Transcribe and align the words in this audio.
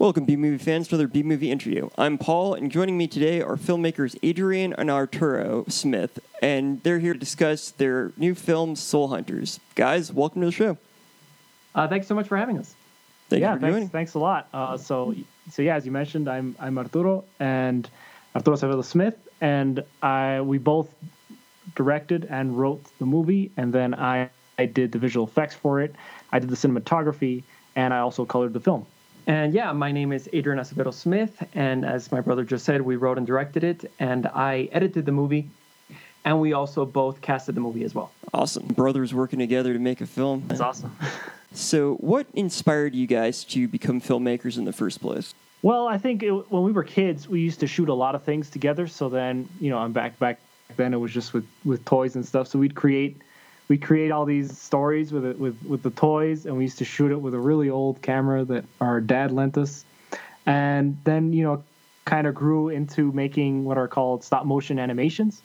Welcome, 0.00 0.24
B 0.24 0.34
movie 0.34 0.56
fans, 0.56 0.88
to 0.88 0.94
another 0.94 1.08
B 1.08 1.22
movie 1.22 1.50
interview. 1.50 1.90
I'm 1.98 2.16
Paul, 2.16 2.54
and 2.54 2.72
joining 2.72 2.96
me 2.96 3.06
today 3.06 3.42
are 3.42 3.56
filmmakers 3.56 4.18
Adrian 4.22 4.72
and 4.78 4.90
Arturo 4.90 5.66
Smith, 5.68 6.18
and 6.40 6.82
they're 6.84 7.00
here 7.00 7.12
to 7.12 7.18
discuss 7.18 7.72
their 7.72 8.10
new 8.16 8.34
film, 8.34 8.76
Soul 8.76 9.08
Hunters. 9.08 9.60
Guys, 9.74 10.10
welcome 10.10 10.40
to 10.40 10.46
the 10.46 10.52
show. 10.52 10.78
Uh, 11.74 11.86
thanks 11.86 12.06
so 12.06 12.14
much 12.14 12.28
for 12.28 12.38
having 12.38 12.56
us. 12.56 12.74
Thank 13.28 13.42
yeah, 13.42 13.52
you 13.52 13.60
for 13.60 13.72
thanks, 13.72 13.92
thanks 13.92 14.14
a 14.14 14.18
lot. 14.18 14.48
Uh, 14.54 14.78
so, 14.78 15.14
so 15.50 15.60
yeah, 15.60 15.76
as 15.76 15.84
you 15.84 15.92
mentioned, 15.92 16.30
I'm 16.30 16.56
I'm 16.58 16.78
Arturo 16.78 17.22
and 17.38 17.86
Arturo 18.34 18.56
Acevedo 18.56 18.82
Smith, 18.82 19.18
and 19.42 19.84
I 20.02 20.40
we 20.40 20.56
both 20.56 20.88
directed 21.74 22.26
and 22.30 22.58
wrote 22.58 22.82
the 22.98 23.04
movie, 23.04 23.50
and 23.58 23.70
then 23.70 23.92
I 23.92 24.30
I 24.58 24.64
did 24.64 24.92
the 24.92 24.98
visual 24.98 25.26
effects 25.26 25.56
for 25.56 25.82
it. 25.82 25.94
I 26.32 26.38
did 26.38 26.48
the 26.48 26.56
cinematography, 26.56 27.42
and 27.76 27.92
I 27.92 27.98
also 27.98 28.24
colored 28.24 28.54
the 28.54 28.60
film. 28.60 28.86
And 29.26 29.52
yeah, 29.52 29.72
my 29.72 29.92
name 29.92 30.12
is 30.12 30.28
Adrian 30.32 30.58
Acevedo 30.58 30.92
Smith, 30.92 31.42
and 31.54 31.84
as 31.84 32.10
my 32.10 32.20
brother 32.20 32.44
just 32.44 32.64
said, 32.64 32.80
we 32.80 32.96
wrote 32.96 33.18
and 33.18 33.26
directed 33.26 33.64
it, 33.64 33.90
and 33.98 34.26
I 34.26 34.68
edited 34.72 35.06
the 35.06 35.12
movie, 35.12 35.48
and 36.24 36.40
we 36.40 36.52
also 36.52 36.84
both 36.84 37.20
casted 37.20 37.54
the 37.54 37.60
movie 37.60 37.84
as 37.84 37.94
well. 37.94 38.12
Awesome. 38.32 38.66
Brothers 38.66 39.14
working 39.14 39.38
together 39.38 39.72
to 39.72 39.78
make 39.78 40.00
a 40.00 40.06
film. 40.06 40.44
That's 40.46 40.60
awesome. 40.60 40.96
So, 41.52 41.94
what 41.96 42.28
inspired 42.34 42.94
you 42.94 43.08
guys 43.08 43.42
to 43.46 43.66
become 43.66 44.00
filmmakers 44.00 44.56
in 44.56 44.64
the 44.64 44.72
first 44.72 45.00
place? 45.00 45.34
Well, 45.62 45.88
I 45.88 45.98
think 45.98 46.22
it, 46.22 46.30
when 46.30 46.62
we 46.62 46.70
were 46.72 46.84
kids, 46.84 47.28
we 47.28 47.40
used 47.40 47.58
to 47.60 47.66
shoot 47.66 47.88
a 47.88 47.94
lot 47.94 48.14
of 48.14 48.22
things 48.22 48.48
together. 48.50 48.86
So 48.86 49.08
then, 49.08 49.48
you 49.60 49.68
know, 49.68 49.78
I'm 49.78 49.92
back 49.92 50.16
back 50.20 50.38
then. 50.76 50.94
It 50.94 50.98
was 50.98 51.12
just 51.12 51.32
with 51.32 51.44
with 51.64 51.84
toys 51.84 52.14
and 52.14 52.24
stuff. 52.24 52.46
So 52.46 52.58
we'd 52.58 52.76
create 52.76 53.16
we'd 53.70 53.80
create 53.80 54.10
all 54.10 54.24
these 54.24 54.58
stories 54.58 55.12
with 55.12 55.24
it 55.24 55.38
with 55.38 55.56
with 55.64 55.82
the 55.82 55.90
toys, 55.90 56.44
and 56.44 56.56
we 56.56 56.64
used 56.64 56.78
to 56.78 56.84
shoot 56.84 57.12
it 57.12 57.20
with 57.20 57.34
a 57.34 57.38
really 57.38 57.70
old 57.70 58.02
camera 58.02 58.44
that 58.44 58.64
our 58.80 59.00
dad 59.00 59.30
lent 59.30 59.56
us. 59.56 59.84
And 60.44 60.98
then, 61.04 61.32
you 61.32 61.44
know, 61.44 61.62
kind 62.04 62.26
of 62.26 62.34
grew 62.34 62.68
into 62.70 63.12
making 63.12 63.64
what 63.64 63.78
are 63.78 63.86
called 63.86 64.24
stop 64.24 64.44
motion 64.44 64.78
animations. 64.80 65.40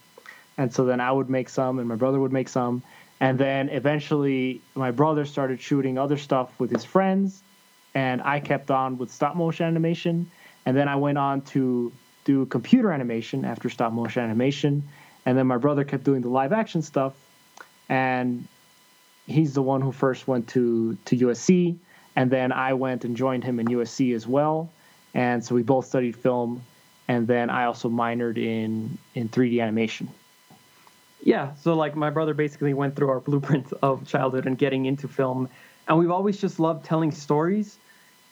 And 0.58 0.74
so 0.74 0.86
then 0.86 1.00
I 1.00 1.12
would 1.12 1.30
make 1.30 1.50
some, 1.50 1.78
and 1.78 1.88
my 1.88 1.96
brother 1.96 2.20
would 2.20 2.34
make 2.34 2.50
some. 2.50 2.82
And 3.20 3.38
then 3.38 3.70
eventually, 3.70 4.62
my 4.74 4.90
brother 4.90 5.26
started 5.26 5.62
shooting 5.62 5.98
other 6.00 6.18
stuff 6.18 6.50
with 6.60 6.72
his 6.72 6.84
friends, 6.84 7.44
and 7.94 8.22
I 8.24 8.40
kept 8.40 8.72
on 8.72 8.98
with 8.98 9.12
stop 9.12 9.36
motion 9.36 9.68
animation. 9.68 10.32
And 10.66 10.76
then 10.76 10.88
I 10.88 10.96
went 10.96 11.20
on 11.20 11.42
to 11.54 11.92
do 12.24 12.48
computer 12.48 12.92
animation 12.92 13.46
after 13.46 13.70
stop 13.70 13.94
motion 13.94 14.24
animation. 14.24 14.84
And 15.28 15.38
then 15.38 15.46
my 15.46 15.58
brother 15.58 15.84
kept 15.84 16.04
doing 16.04 16.22
the 16.22 16.30
live 16.30 16.52
action 16.52 16.82
stuff. 16.82 17.14
And 17.90 18.48
he's 19.28 19.54
the 19.54 19.62
one 19.62 19.82
who 19.82 19.92
first 19.92 20.28
went 20.28 20.48
to, 20.50 20.98
to 21.06 21.18
USC. 21.18 21.78
And 22.16 22.32
then 22.32 22.52
I 22.52 22.74
went 22.74 23.06
and 23.06 23.16
joined 23.16 23.44
him 23.44 23.60
in 23.60 23.68
USC 23.68 24.16
as 24.16 24.26
well. 24.26 24.70
And 25.14 25.44
so 25.44 25.56
we 25.56 25.64
both 25.64 25.86
studied 25.86 26.16
film. 26.16 26.62
And 27.08 27.28
then 27.28 27.50
I 27.50 27.66
also 27.66 27.90
minored 27.90 28.38
in, 28.38 28.98
in 29.14 29.30
3D 29.30 29.62
animation. 29.62 30.10
Yeah, 31.26 31.56
so 31.56 31.74
like 31.74 31.96
my 31.96 32.12
brother 32.12 32.36
basically 32.36 32.76
went 32.76 32.96
through 32.96 33.10
our 33.10 33.20
blueprint 33.20 33.74
of 33.82 34.08
childhood 34.08 34.46
and 34.46 34.58
getting 34.58 34.86
into 34.86 35.08
film, 35.08 35.50
and 35.88 35.98
we've 35.98 36.12
always 36.12 36.38
just 36.38 36.60
loved 36.60 36.86
telling 36.86 37.12
stories 37.12 37.78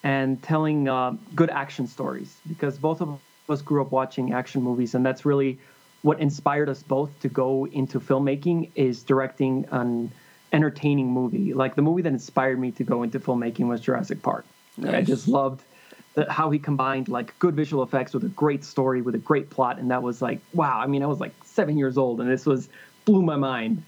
and 0.04 0.42
telling 0.44 0.88
uh, 0.88 1.16
good 1.34 1.50
action 1.50 1.88
stories 1.88 2.38
because 2.48 2.78
both 2.78 3.02
of 3.02 3.20
us 3.50 3.62
grew 3.64 3.82
up 3.82 3.92
watching 3.92 4.32
action 4.32 4.62
movies, 4.62 4.94
and 4.94 5.04
that's 5.04 5.26
really 5.26 5.58
what 6.04 6.20
inspired 6.20 6.70
us 6.70 6.84
both 6.84 7.10
to 7.22 7.30
go 7.30 7.66
into 7.68 8.00
filmmaking 8.00 8.70
is 8.76 9.04
directing 9.04 9.66
an 9.72 10.12
entertaining 10.52 11.08
movie. 11.08 11.54
Like 11.54 11.76
the 11.76 11.82
movie 11.82 12.04
that 12.04 12.14
inspired 12.14 12.60
me 12.60 12.72
to 12.72 12.84
go 12.84 13.04
into 13.04 13.20
filmmaking 13.20 13.68
was 13.68 13.82
Jurassic 13.82 14.22
Park. 14.22 14.46
Like, 14.78 14.96
I 14.96 15.02
just 15.02 15.28
loved 15.28 15.64
the, 16.14 16.32
how 16.32 16.52
he 16.52 16.60
combined 16.60 17.08
like 17.08 17.38
good 17.40 17.56
visual 17.56 17.84
effects 17.84 18.14
with 18.14 18.24
a 18.24 18.30
great 18.30 18.64
story 18.64 19.02
with 19.02 19.16
a 19.16 19.20
great 19.20 19.50
plot, 19.50 19.80
and 19.80 19.90
that 19.92 20.04
was 20.04 20.22
like 20.22 20.40
wow. 20.54 20.80
I 20.80 20.88
mean, 20.88 21.04
I 21.04 21.08
was 21.08 21.20
like 21.20 21.34
seven 21.44 21.78
years 21.78 21.98
old, 21.98 22.20
and 22.22 22.30
this 22.30 22.46
was 22.46 22.70
blew 23.06 23.22
my 23.22 23.36
mind. 23.36 23.84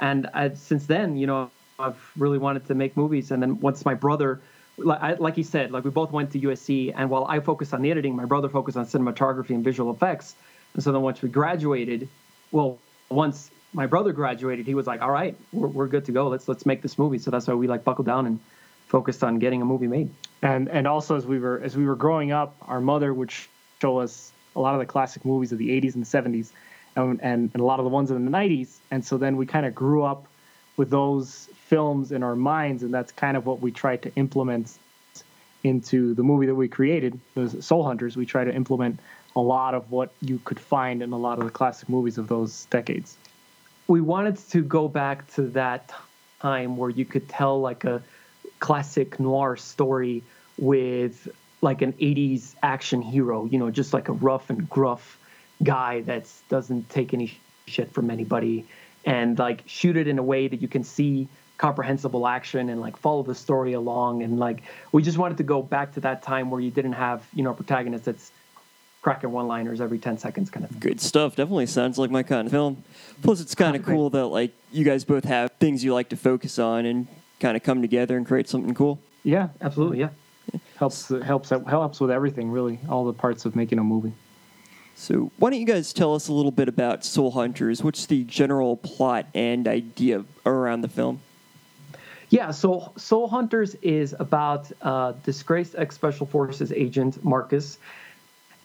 And 0.00 0.28
I, 0.34 0.54
since 0.54 0.86
then, 0.86 1.16
you 1.16 1.26
know, 1.26 1.50
I've 1.78 2.10
really 2.16 2.38
wanted 2.38 2.66
to 2.66 2.74
make 2.74 2.96
movies. 2.96 3.30
And 3.30 3.42
then 3.42 3.60
once 3.60 3.84
my 3.84 3.94
brother, 3.94 4.40
like, 4.78 5.02
I, 5.02 5.12
like 5.14 5.36
he 5.36 5.42
said, 5.42 5.72
like 5.72 5.84
we 5.84 5.90
both 5.90 6.10
went 6.10 6.32
to 6.32 6.40
USC, 6.40 6.92
and 6.96 7.10
while 7.10 7.26
I 7.26 7.38
focused 7.40 7.72
on 7.74 7.82
the 7.82 7.90
editing, 7.90 8.16
my 8.16 8.24
brother 8.24 8.48
focused 8.48 8.76
on 8.76 8.86
cinematography 8.86 9.50
and 9.50 9.62
visual 9.62 9.92
effects. 9.92 10.34
And 10.74 10.82
so 10.82 10.92
then 10.92 11.02
once 11.02 11.22
we 11.22 11.28
graduated, 11.28 12.08
well, 12.52 12.78
once 13.08 13.50
my 13.72 13.86
brother 13.86 14.12
graduated, 14.12 14.66
he 14.66 14.74
was 14.74 14.86
like, 14.86 15.00
"All 15.02 15.10
right, 15.10 15.36
we're, 15.52 15.68
we're 15.68 15.86
good 15.88 16.04
to 16.06 16.12
go. 16.12 16.28
Let's 16.28 16.48
let's 16.48 16.66
make 16.66 16.82
this 16.82 16.98
movie." 16.98 17.18
So 17.18 17.30
that's 17.30 17.46
why 17.46 17.54
we 17.54 17.66
like 17.66 17.84
buckled 17.84 18.06
down 18.06 18.26
and 18.26 18.40
focused 18.88 19.22
on 19.22 19.38
getting 19.38 19.62
a 19.62 19.64
movie 19.64 19.86
made. 19.86 20.10
and 20.42 20.68
and 20.68 20.86
also 20.86 21.16
as 21.16 21.26
we 21.26 21.38
were 21.38 21.60
as 21.62 21.76
we 21.76 21.84
were 21.84 21.96
growing 21.96 22.32
up, 22.32 22.56
our 22.62 22.80
mother 22.80 23.12
would 23.14 23.32
show 23.80 23.98
us 23.98 24.32
a 24.56 24.60
lot 24.60 24.74
of 24.74 24.80
the 24.80 24.86
classic 24.86 25.24
movies 25.24 25.52
of 25.52 25.58
the 25.58 25.68
80s 25.80 25.94
and 25.94 26.04
70s, 26.04 26.50
and 26.96 27.20
and, 27.22 27.50
and 27.54 27.60
a 27.60 27.64
lot 27.64 27.78
of 27.78 27.84
the 27.84 27.90
ones 27.90 28.10
in 28.10 28.24
the 28.24 28.30
90s. 28.30 28.78
And 28.90 29.04
so 29.04 29.16
then 29.16 29.36
we 29.36 29.46
kind 29.46 29.66
of 29.66 29.74
grew 29.74 30.02
up 30.02 30.26
with 30.76 30.90
those 30.90 31.48
films 31.66 32.10
in 32.10 32.22
our 32.22 32.34
minds, 32.34 32.82
and 32.82 32.92
that's 32.92 33.12
kind 33.12 33.36
of 33.36 33.46
what 33.46 33.60
we 33.60 33.70
tried 33.70 34.02
to 34.02 34.14
implement 34.16 34.76
into 35.62 36.14
the 36.14 36.22
movie 36.22 36.46
that 36.46 36.54
we 36.54 36.68
created, 36.68 37.20
the 37.34 37.62
Soul 37.62 37.84
Hunters. 37.84 38.16
We 38.16 38.26
try 38.26 38.44
to 38.44 38.54
implement 38.54 38.98
a 39.36 39.40
lot 39.40 39.74
of 39.74 39.90
what 39.90 40.10
you 40.20 40.40
could 40.44 40.58
find 40.58 41.02
in 41.02 41.12
a 41.12 41.18
lot 41.18 41.38
of 41.38 41.44
the 41.44 41.50
classic 41.50 41.88
movies 41.88 42.18
of 42.18 42.28
those 42.28 42.66
decades. 42.66 43.16
we 43.88 44.00
wanted 44.00 44.36
to 44.50 44.62
go 44.62 44.88
back 44.88 45.26
to 45.34 45.42
that 45.42 45.92
time 46.40 46.76
where 46.76 46.90
you 46.90 47.04
could 47.04 47.28
tell 47.28 47.60
like 47.60 47.84
a 47.84 48.02
classic 48.58 49.18
noir 49.18 49.56
story 49.56 50.22
with 50.58 51.28
like 51.62 51.82
an 51.82 51.92
80s 51.94 52.54
action 52.62 53.02
hero 53.02 53.46
you 53.46 53.58
know 53.58 53.70
just 53.70 53.92
like 53.92 54.08
a 54.08 54.12
rough 54.12 54.50
and 54.50 54.68
gruff 54.68 55.18
guy 55.62 56.00
that 56.02 56.26
doesn't 56.48 56.88
take 56.88 57.12
any 57.12 57.38
shit 57.66 57.92
from 57.92 58.10
anybody 58.10 58.66
and 59.04 59.38
like 59.38 59.62
shoot 59.66 59.96
it 59.96 60.06
in 60.06 60.18
a 60.18 60.22
way 60.22 60.48
that 60.48 60.60
you 60.60 60.68
can 60.68 60.84
see 60.84 61.28
comprehensible 61.58 62.26
action 62.26 62.70
and 62.70 62.80
like 62.80 62.96
follow 62.96 63.22
the 63.22 63.34
story 63.34 63.74
along 63.74 64.22
and 64.22 64.38
like 64.38 64.62
we 64.92 65.02
just 65.02 65.18
wanted 65.18 65.36
to 65.36 65.42
go 65.42 65.62
back 65.62 65.92
to 65.92 66.00
that 66.00 66.22
time 66.22 66.50
where 66.50 66.60
you 66.60 66.70
didn't 66.70 66.94
have 66.94 67.26
you 67.34 67.42
know 67.42 67.50
a 67.50 67.54
protagonist 67.54 68.06
that's 68.06 68.32
cracking 69.02 69.32
one 69.32 69.46
liners 69.46 69.80
every 69.80 69.98
10 69.98 70.18
seconds 70.18 70.50
kind 70.50 70.64
of 70.64 70.70
thing 70.70 70.80
Good 70.80 71.00
stuff. 71.00 71.36
Definitely 71.36 71.66
sounds 71.66 71.98
like 71.98 72.10
my 72.10 72.22
kind 72.22 72.46
of 72.46 72.52
film. 72.52 72.84
Plus, 73.22 73.40
it's 73.40 73.54
kind 73.54 73.76
of 73.76 73.84
cool 73.84 74.10
that 74.10 74.26
like 74.26 74.52
you 74.72 74.84
guys 74.84 75.04
both 75.04 75.24
have 75.24 75.52
things 75.52 75.82
you 75.82 75.94
like 75.94 76.10
to 76.10 76.16
focus 76.16 76.58
on 76.58 76.86
and 76.86 77.08
kind 77.38 77.56
of 77.56 77.62
come 77.62 77.80
together 77.82 78.16
and 78.16 78.26
create 78.26 78.48
something 78.48 78.74
cool. 78.74 78.98
Yeah, 79.22 79.48
absolutely 79.60 80.00
yeah 80.00 80.10
helps 80.80 81.08
helps 81.22 81.50
helps 81.50 82.00
with 82.00 82.10
everything 82.10 82.50
really, 82.50 82.78
all 82.88 83.04
the 83.04 83.12
parts 83.12 83.44
of 83.44 83.54
making 83.54 83.78
a 83.78 83.84
movie. 83.84 84.12
So, 84.96 85.30
why 85.38 85.50
don't 85.50 85.60
you 85.60 85.66
guys 85.66 85.92
tell 85.92 86.14
us 86.14 86.28
a 86.28 86.32
little 86.32 86.50
bit 86.50 86.68
about 86.68 87.04
Soul 87.04 87.30
Hunters? 87.30 87.82
What's 87.82 88.06
the 88.06 88.24
general 88.24 88.76
plot 88.76 89.26
and 89.34 89.68
idea 89.68 90.24
around 90.44 90.82
the 90.82 90.88
film? 90.88 91.20
Yeah, 92.28 92.50
so 92.50 92.92
Soul 92.96 93.28
Hunters 93.28 93.74
is 93.76 94.14
about 94.18 94.70
uh, 94.82 95.12
disgraced 95.24 95.74
ex 95.76 95.94
Special 95.94 96.26
Forces 96.26 96.72
agent 96.72 97.22
Marcus, 97.24 97.78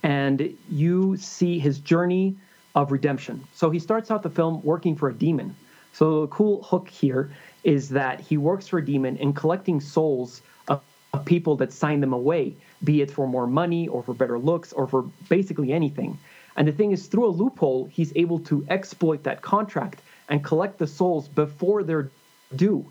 and 0.06 0.56
you 0.70 1.18
see 1.18 1.58
his 1.58 1.80
journey 1.80 2.38
of 2.76 2.92
redemption. 2.92 3.44
So 3.56 3.72
he 3.72 3.80
starts 3.80 4.12
out 4.12 4.22
the 4.22 4.30
film 4.30 4.62
working 4.62 4.96
for 4.96 5.10
a 5.10 5.14
demon. 5.14 5.56
So 5.94 6.22
the 6.22 6.28
cool 6.28 6.62
hook 6.62 6.88
here 6.88 7.32
is 7.64 7.90
that 7.90 8.20
he 8.20 8.38
works 8.38 8.68
for 8.68 8.78
a 8.78 8.86
demon 8.86 9.18
and 9.18 9.36
collecting 9.36 9.82
souls 9.82 10.44
of, 10.68 10.84
of 11.12 11.26
people 11.26 11.56
that 11.56 11.74
sign 11.74 12.02
them 12.02 12.14
away, 12.14 12.54
be 12.84 13.02
it 13.02 13.10
for 13.10 13.28
more 13.28 13.48
money 13.48 13.88
or 13.88 14.04
for 14.04 14.14
better 14.14 14.38
looks 14.38 14.72
or 14.74 14.86
for 14.86 15.06
basically 15.28 15.74
anything. 15.74 16.20
And 16.56 16.68
the 16.68 16.72
thing 16.72 16.92
is, 16.92 17.08
through 17.08 17.26
a 17.26 17.34
loophole, 17.42 17.86
he's 17.92 18.14
able 18.16 18.38
to 18.42 18.64
exploit 18.70 19.24
that 19.24 19.42
contract 19.42 20.02
and 20.30 20.44
collect 20.44 20.78
the 20.78 20.88
souls 20.88 21.28
before 21.28 21.82
they're 21.82 22.12
due 22.56 22.86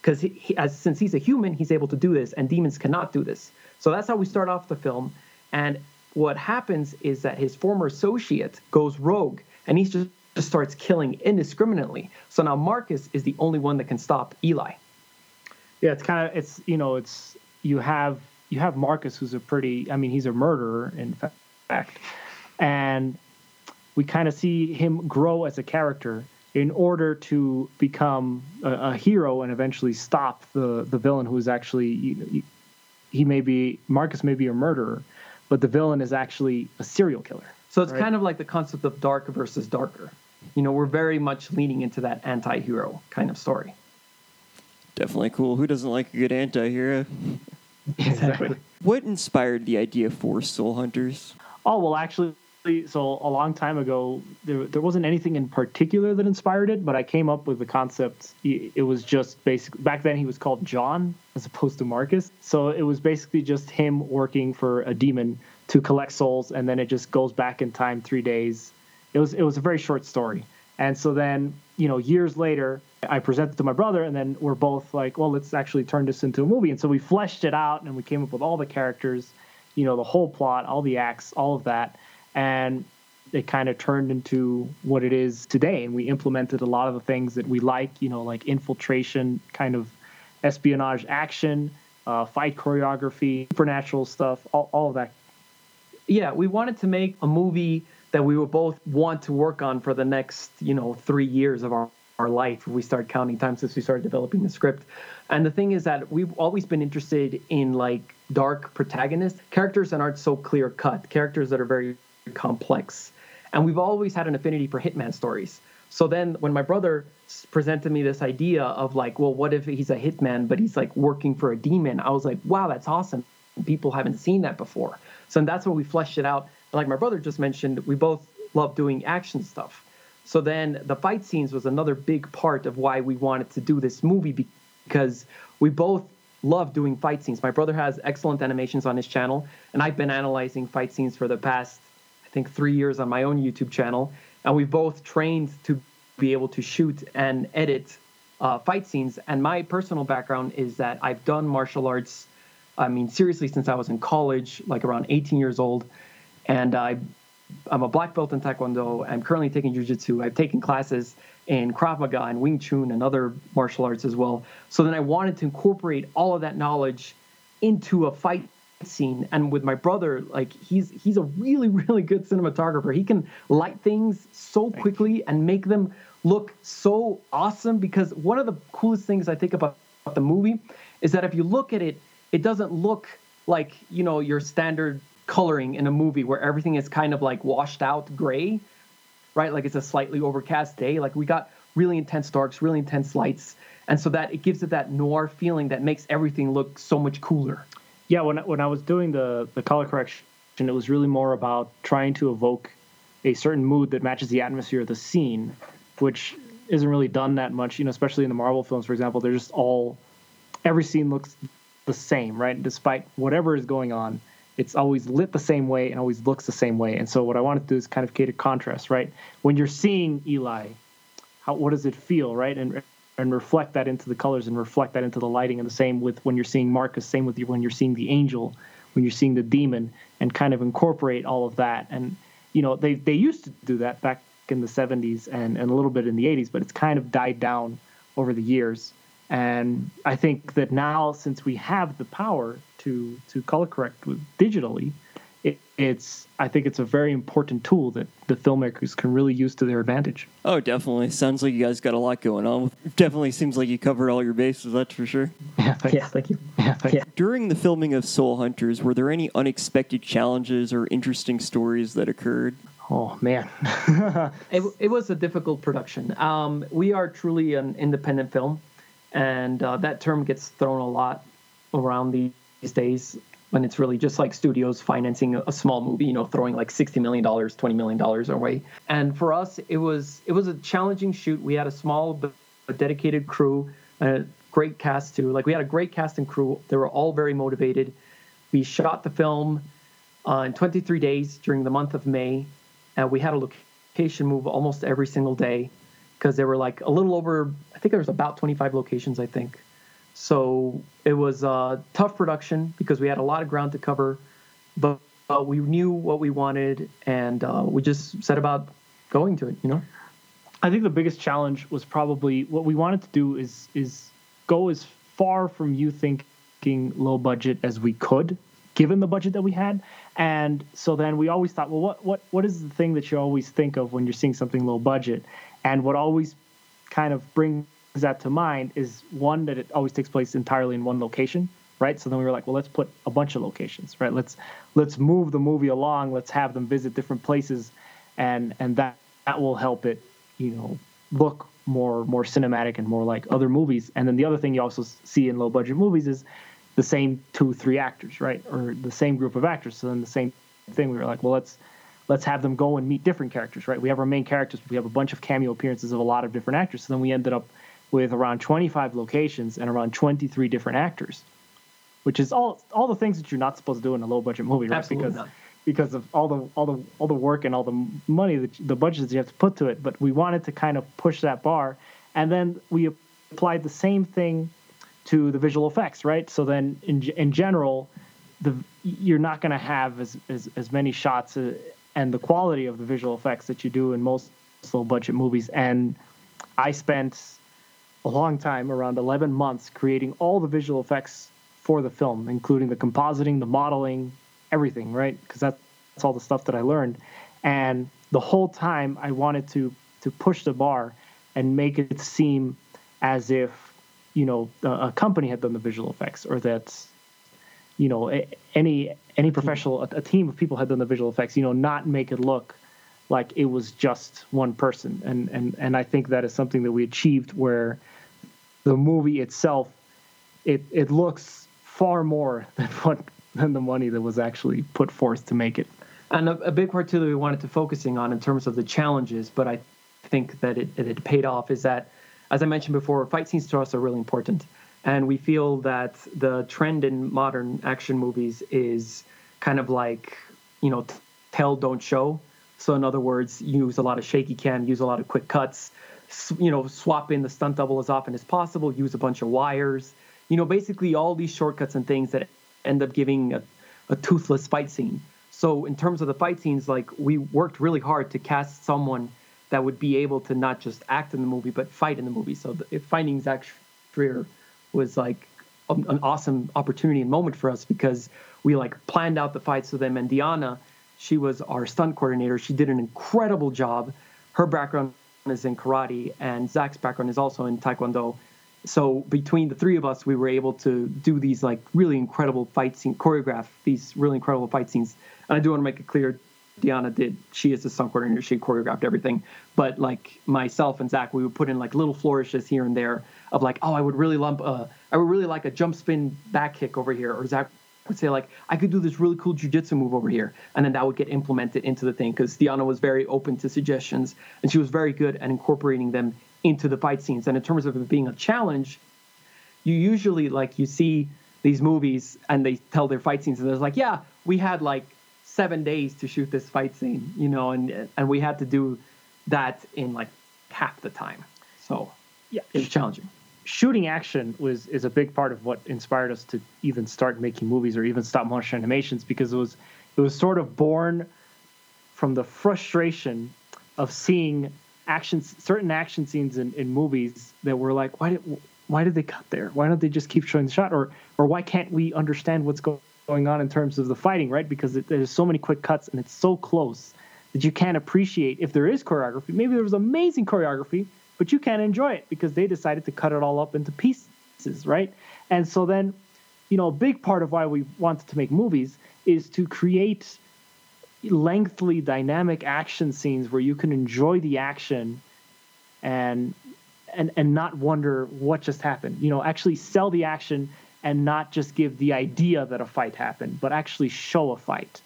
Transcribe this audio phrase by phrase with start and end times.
[0.00, 2.78] because he, he, as since he's a human, he's able to do this, and demons
[2.78, 3.50] cannot do this.
[3.80, 5.12] So that's how we start off the film.
[5.52, 5.78] And
[6.14, 11.14] what happens is that his former associate goes rogue and he just, just starts killing
[11.24, 12.10] indiscriminately.
[12.28, 14.72] So now Marcus is the only one that can stop Eli.
[15.80, 18.20] Yeah, it's kind of it's you know it's you have
[18.50, 21.14] you have Marcus who's a pretty I mean he's a murderer in
[21.68, 21.98] fact,
[22.58, 23.18] and
[23.96, 26.24] we kind of see him grow as a character
[26.54, 31.48] in order to become a, a, hero and eventually stop the the villain who is
[31.48, 32.44] actually he,
[33.10, 35.02] he may be Marcus may be a murderer,
[35.52, 37.44] but the villain is actually a serial killer.
[37.68, 38.00] So it's right?
[38.00, 40.10] kind of like the concept of dark versus darker.
[40.54, 43.74] You know, we're very much leaning into that anti-hero kind of story.
[44.94, 45.56] Definitely cool.
[45.56, 47.04] Who doesn't like a good anti-hero?
[47.98, 48.56] exactly.
[48.82, 51.34] What inspired the idea for Soul Hunters?
[51.66, 52.34] Oh well, actually,
[52.86, 56.94] so a long time ago, there there wasn't anything in particular that inspired it, but
[56.94, 58.34] I came up with the concept.
[58.44, 62.68] It was just basically back then he was called John as opposed to Marcus, so
[62.68, 66.86] it was basically just him working for a demon to collect souls, and then it
[66.86, 68.70] just goes back in time three days.
[69.12, 70.44] It was it was a very short story,
[70.78, 72.80] and so then you know years later.
[73.08, 76.22] I presented to my brother, and then we're both like, "Well, let's actually turn this
[76.22, 78.56] into a movie." And so we fleshed it out, and we came up with all
[78.56, 79.28] the characters,
[79.74, 81.98] you know, the whole plot, all the acts, all of that
[82.34, 82.84] and
[83.32, 85.84] it kind of turned into what it is today.
[85.84, 89.40] And we implemented a lot of the things that we like you know like infiltration
[89.52, 89.90] kind of
[90.44, 91.70] espionage action
[92.06, 95.12] uh, fight choreography supernatural stuff all, all of that.
[96.06, 99.80] Yeah we wanted to make a movie that we would both want to work on
[99.80, 101.88] for the next you know three years of our,
[102.18, 104.84] our life if we start counting time since we started developing the script.
[105.30, 110.00] And the thing is that we've always been interested in like dark protagonists characters that
[110.00, 111.96] aren't so clear cut characters that are very
[112.34, 113.12] complex.
[113.52, 115.60] And we've always had an affinity for hitman stories.
[115.90, 117.04] So then when my brother
[117.50, 120.94] presented me this idea of like, well, what if he's a hitman, but he's like
[120.96, 122.00] working for a demon?
[122.00, 123.24] I was like, wow, that's awesome.
[123.66, 124.98] People haven't seen that before.
[125.28, 126.44] So that's when we fleshed it out.
[126.44, 129.84] And like my brother just mentioned, we both love doing action stuff.
[130.24, 133.80] So then the fight scenes was another big part of why we wanted to do
[133.80, 134.46] this movie
[134.84, 135.26] because
[135.60, 136.04] we both
[136.42, 137.42] love doing fight scenes.
[137.42, 141.28] My brother has excellent animations on his channel, and I've been analyzing fight scenes for
[141.28, 141.80] the past
[142.32, 144.12] think three years on my own YouTube channel,
[144.44, 145.80] and we both trained to
[146.18, 147.96] be able to shoot and edit
[148.40, 149.18] uh, fight scenes.
[149.28, 152.26] And my personal background is that I've done martial arts.
[152.76, 155.84] I mean, seriously, since I was in college, like around 18 years old,
[156.46, 156.96] and I,
[157.70, 159.08] I'm a black belt in Taekwondo.
[159.08, 160.22] I'm currently taking Jiu-Jitsu.
[160.22, 161.14] I've taken classes
[161.46, 164.44] in Krav Maga and Wing Chun and other martial arts as well.
[164.70, 167.14] So then I wanted to incorporate all of that knowledge
[167.60, 168.48] into a fight
[168.86, 172.94] scene and with my brother like he's he's a really really good cinematographer.
[172.94, 175.92] He can light things so quickly and make them
[176.24, 179.76] look so awesome because one of the coolest things i think about,
[180.06, 180.60] about the movie
[181.00, 182.00] is that if you look at it
[182.30, 183.08] it doesn't look
[183.48, 187.42] like you know your standard coloring in a movie where everything is kind of like
[187.42, 188.60] washed out gray
[189.34, 189.52] right?
[189.52, 191.00] Like it's a slightly overcast day.
[191.00, 193.56] Like we got really intense darks really intense lights
[193.88, 197.20] and so that it gives it that noir feeling that makes everything look so much
[197.20, 197.64] cooler
[198.12, 200.22] yeah, when when I was doing the the color correction,
[200.58, 202.70] it was really more about trying to evoke
[203.24, 205.56] a certain mood that matches the atmosphere of the scene,
[205.98, 206.36] which
[206.68, 207.78] isn't really done that much.
[207.78, 209.96] You know, especially in the Marvel films, for example, they're just all
[210.62, 211.34] every scene looks
[211.86, 212.62] the same, right?
[212.62, 214.20] Despite whatever is going on,
[214.58, 216.98] it's always lit the same way and always looks the same way.
[216.98, 219.10] And so what I wanted to do is kind of create a contrast, right?
[219.40, 220.66] When you're seeing Eli,
[221.40, 222.58] how what does it feel, right?
[222.58, 222.82] And
[223.18, 225.60] and reflect that into the colors and reflect that into the lighting.
[225.60, 228.10] And the same with when you're seeing Marcus, same with you when you're seeing the
[228.10, 228.54] angel,
[228.94, 231.86] when you're seeing the demon, and kind of incorporate all of that.
[231.90, 232.16] And
[232.52, 235.74] you know, they they used to do that back in the 70s and, and a
[235.74, 237.78] little bit in the 80s, but it's kind of died down
[238.16, 238.92] over the years.
[239.30, 244.02] And I think that now, since we have the power to to color correct
[244.38, 244.92] digitally,
[245.44, 249.54] it, it's I think it's a very important tool that the filmmakers can really use
[249.56, 250.28] to their advantage.
[250.44, 251.10] Oh, definitely.
[251.10, 252.70] Sounds like you guys got a lot going on.
[252.96, 254.72] Definitely seems like you covered all your bases.
[254.72, 255.30] That's for sure.
[255.58, 255.94] Yeah, thanks.
[255.94, 256.38] yeah thank you.
[256.58, 256.94] Yeah, thanks.
[256.94, 257.04] yeah.
[257.16, 262.08] During the filming of Soul Hunters, were there any unexpected challenges or interesting stories that
[262.08, 262.54] occurred?
[262.90, 263.48] Oh man,
[264.50, 266.16] it, it was a difficult production.
[266.18, 268.60] Um, we are truly an independent film,
[269.12, 271.24] and uh, that term gets thrown a lot
[271.72, 273.16] around these days
[273.52, 277.00] when it's really just like studios financing a small movie, you know, throwing like sixty
[277.00, 278.62] million dollars, twenty million dollars away.
[278.88, 281.40] And for us, it was it was a challenging shoot.
[281.42, 282.32] We had a small but
[282.78, 285.32] dedicated crew, a great cast too.
[285.32, 286.62] Like we had a great cast and crew.
[286.68, 287.92] They were all very motivated.
[288.52, 289.62] We shot the film
[290.26, 292.46] uh, in 23 days during the month of May,
[292.96, 295.68] and we had a location move almost every single day
[296.18, 297.52] because there were like a little over.
[297.76, 299.20] I think there was about 25 locations.
[299.20, 299.60] I think.
[300.14, 304.18] So it was a tough production because we had a lot of ground to cover,
[304.76, 304.98] but,
[305.30, 308.68] uh, we knew what we wanted, and uh, we just set about
[309.10, 309.56] going to it.
[309.62, 309.82] You know.
[310.62, 314.10] I think the biggest challenge was probably what we wanted to do is is
[314.46, 314.84] go as
[315.16, 318.36] far from you thinking low budget as we could,
[318.74, 319.82] given the budget that we had.
[320.16, 323.18] And so then we always thought, well, what what what is the thing that you
[323.18, 325.24] always think of when you're seeing something low budget?
[325.64, 326.34] And what always
[326.90, 330.84] kind of brings that to mind is one that it always takes place entirely in
[330.84, 334.00] one location right so then we were like well let's put a bunch of locations
[334.00, 334.36] right let's
[334.74, 337.70] let's move the movie along let's have them visit different places
[338.16, 338.96] and and that
[339.26, 340.02] that will help it
[340.38, 340.78] you know
[341.12, 343.90] look more more cinematic and more like other movies.
[343.94, 346.24] And then the other thing you also see in low budget movies is
[346.76, 349.76] the same two three actors, right, or the same group of actors.
[349.76, 350.32] So then the same
[350.70, 351.58] thing, we were like, well, let's
[352.08, 353.80] let's have them go and meet different characters, right?
[353.80, 356.24] We have our main characters, we have a bunch of cameo appearances of a lot
[356.24, 356.84] of different actors.
[356.84, 357.48] So then we ended up
[357.92, 361.22] with around 25 locations and around 23 different actors,
[362.02, 364.20] which is all all the things that you're not supposed to do in a low
[364.20, 364.78] budget movie, right?
[364.78, 365.28] Absolutely because not
[365.64, 368.76] because of all the all the all the work and all the money that the
[368.76, 369.82] budgets that you have to put to it.
[369.82, 371.76] But we wanted to kind of push that bar,
[372.14, 372.90] and then we
[373.30, 374.50] applied the same thing
[375.04, 376.28] to the visual effects, right?
[376.28, 377.88] So then in in general,
[378.40, 381.54] the you're not going to have as, as as many shots uh,
[381.94, 384.30] and the quality of the visual effects that you do in most
[384.72, 385.48] low budget movies.
[385.50, 385.94] And
[386.58, 387.20] I spent
[388.04, 391.30] a long time, around 11 months, creating all the visual effects
[391.60, 394.12] for the film, including the compositing, the modeling,
[394.50, 395.20] everything, right?
[395.22, 396.98] Because that's all the stuff that I learned.
[397.44, 400.92] And the whole time I wanted to to push the bar
[401.34, 402.56] and make it seem
[403.00, 403.50] as if
[404.14, 406.86] you know a, company had done the visual effects or that
[407.78, 408.08] you know
[408.54, 411.86] any any professional a, team of people had done the visual effects you know not
[411.86, 412.54] make it look
[413.12, 416.72] like it was just one person and and and I think that is something that
[416.72, 417.78] we achieved where
[418.64, 419.68] the movie itself
[420.44, 422.98] it it looks far more than what
[423.34, 425.66] than the money that was actually put forth to make it.
[426.10, 428.54] And a, a, big part too that we wanted to focusing on in terms of
[428.54, 429.58] the challenges, but I
[430.02, 431.90] think that it, it paid off is that,
[432.30, 434.44] as I mentioned before, fight scenes to us are really important,
[434.84, 439.04] and we feel that the trend in modern action movies is
[439.40, 440.18] kind of like,
[440.60, 440.84] you know,
[441.30, 442.20] tell don't show.
[442.62, 445.26] So in other words, use a lot of shaky cam, use a lot of quick
[445.26, 445.72] cuts,
[446.38, 449.28] you know, swap in the stunt double as often as possible, use a bunch of
[449.28, 449.92] wires,
[450.28, 452.28] you know, basically all these shortcuts and things that
[452.64, 453.42] end up giving a,
[453.88, 455.02] a toothless fight scene.
[455.32, 459.08] So in terms of the fight scenes, like we worked really hard to cast someone
[459.50, 462.12] that would be able to not just act in the movie but fight in the
[462.12, 462.36] movie.
[462.36, 463.44] So the, finding Zach
[463.92, 464.24] Schreier
[464.72, 465.26] was like
[465.68, 468.08] an awesome opportunity and moment for us because
[468.44, 469.96] we like planned out the fights with them.
[469.96, 470.60] And Diana,
[471.02, 472.38] she was our stunt coordinator.
[472.38, 473.92] She did an incredible job.
[474.32, 474.94] Her background
[475.26, 478.16] is in karate, and Zach's background is also in taekwondo
[478.64, 482.46] so between the three of us, we were able to do these like really incredible
[482.46, 484.94] fight scene, choreograph these really incredible fight scenes.
[485.28, 486.18] And I do want to make it clear,
[486.60, 487.16] Diana did.
[487.32, 488.22] She is the stunt coordinator.
[488.22, 489.24] She choreographed everything.
[489.56, 493.02] But like myself and Zach, we would put in like little flourishes here and there
[493.32, 496.16] of like, oh, I would really lump, uh, I would really like a jump spin
[496.30, 497.50] back kick over here, or Zach
[497.88, 500.72] would say like, I could do this really cool jujitsu move over here, and then
[500.72, 504.50] that would get implemented into the thing because Diana was very open to suggestions and
[504.50, 507.26] she was very good at incorporating them into the fight scenes.
[507.28, 508.78] And in terms of it being a challenge,
[509.64, 511.08] you usually like you see
[511.42, 514.86] these movies and they tell their fight scenes and there's like, yeah, we had like
[515.24, 518.78] seven days to shoot this fight scene, you know, and and we had to do
[519.28, 520.08] that in like
[520.50, 521.24] half the time.
[521.60, 521.90] So
[522.30, 523.08] yeah, it's challenging.
[523.44, 527.48] Shooting action was is a big part of what inspired us to even start making
[527.48, 529.56] movies or even stop motion animations because it was
[529.96, 531.06] it was sort of born
[531.94, 533.32] from the frustration
[533.78, 534.52] of seeing
[534.86, 539.02] action certain action scenes in, in movies that were like why did why did they
[539.02, 539.50] cut there?
[539.54, 540.72] Why don't they just keep showing the shot?
[540.72, 544.30] Or or why can't we understand what's go, going on in terms of the fighting
[544.30, 544.48] right?
[544.48, 546.94] Because it, there's so many quick cuts and it's so close
[547.32, 549.30] that you can't appreciate if there is choreography.
[549.30, 550.86] Maybe there was amazing choreography
[551.18, 554.08] but you can't enjoy it because they decided to cut it all up into pieces
[554.64, 554.92] right?
[555.30, 555.94] And so then
[556.48, 558.76] you know a big part of why we wanted to make movies
[559.06, 560.18] is to create
[561.04, 565.00] lengthy dynamic action scenes where you can enjoy the action
[565.82, 566.34] and
[566.92, 568.98] and and not wonder what just happened.
[569.00, 570.50] You know actually sell the action
[570.84, 574.80] and not just give the idea that a fight happened but actually show a fight.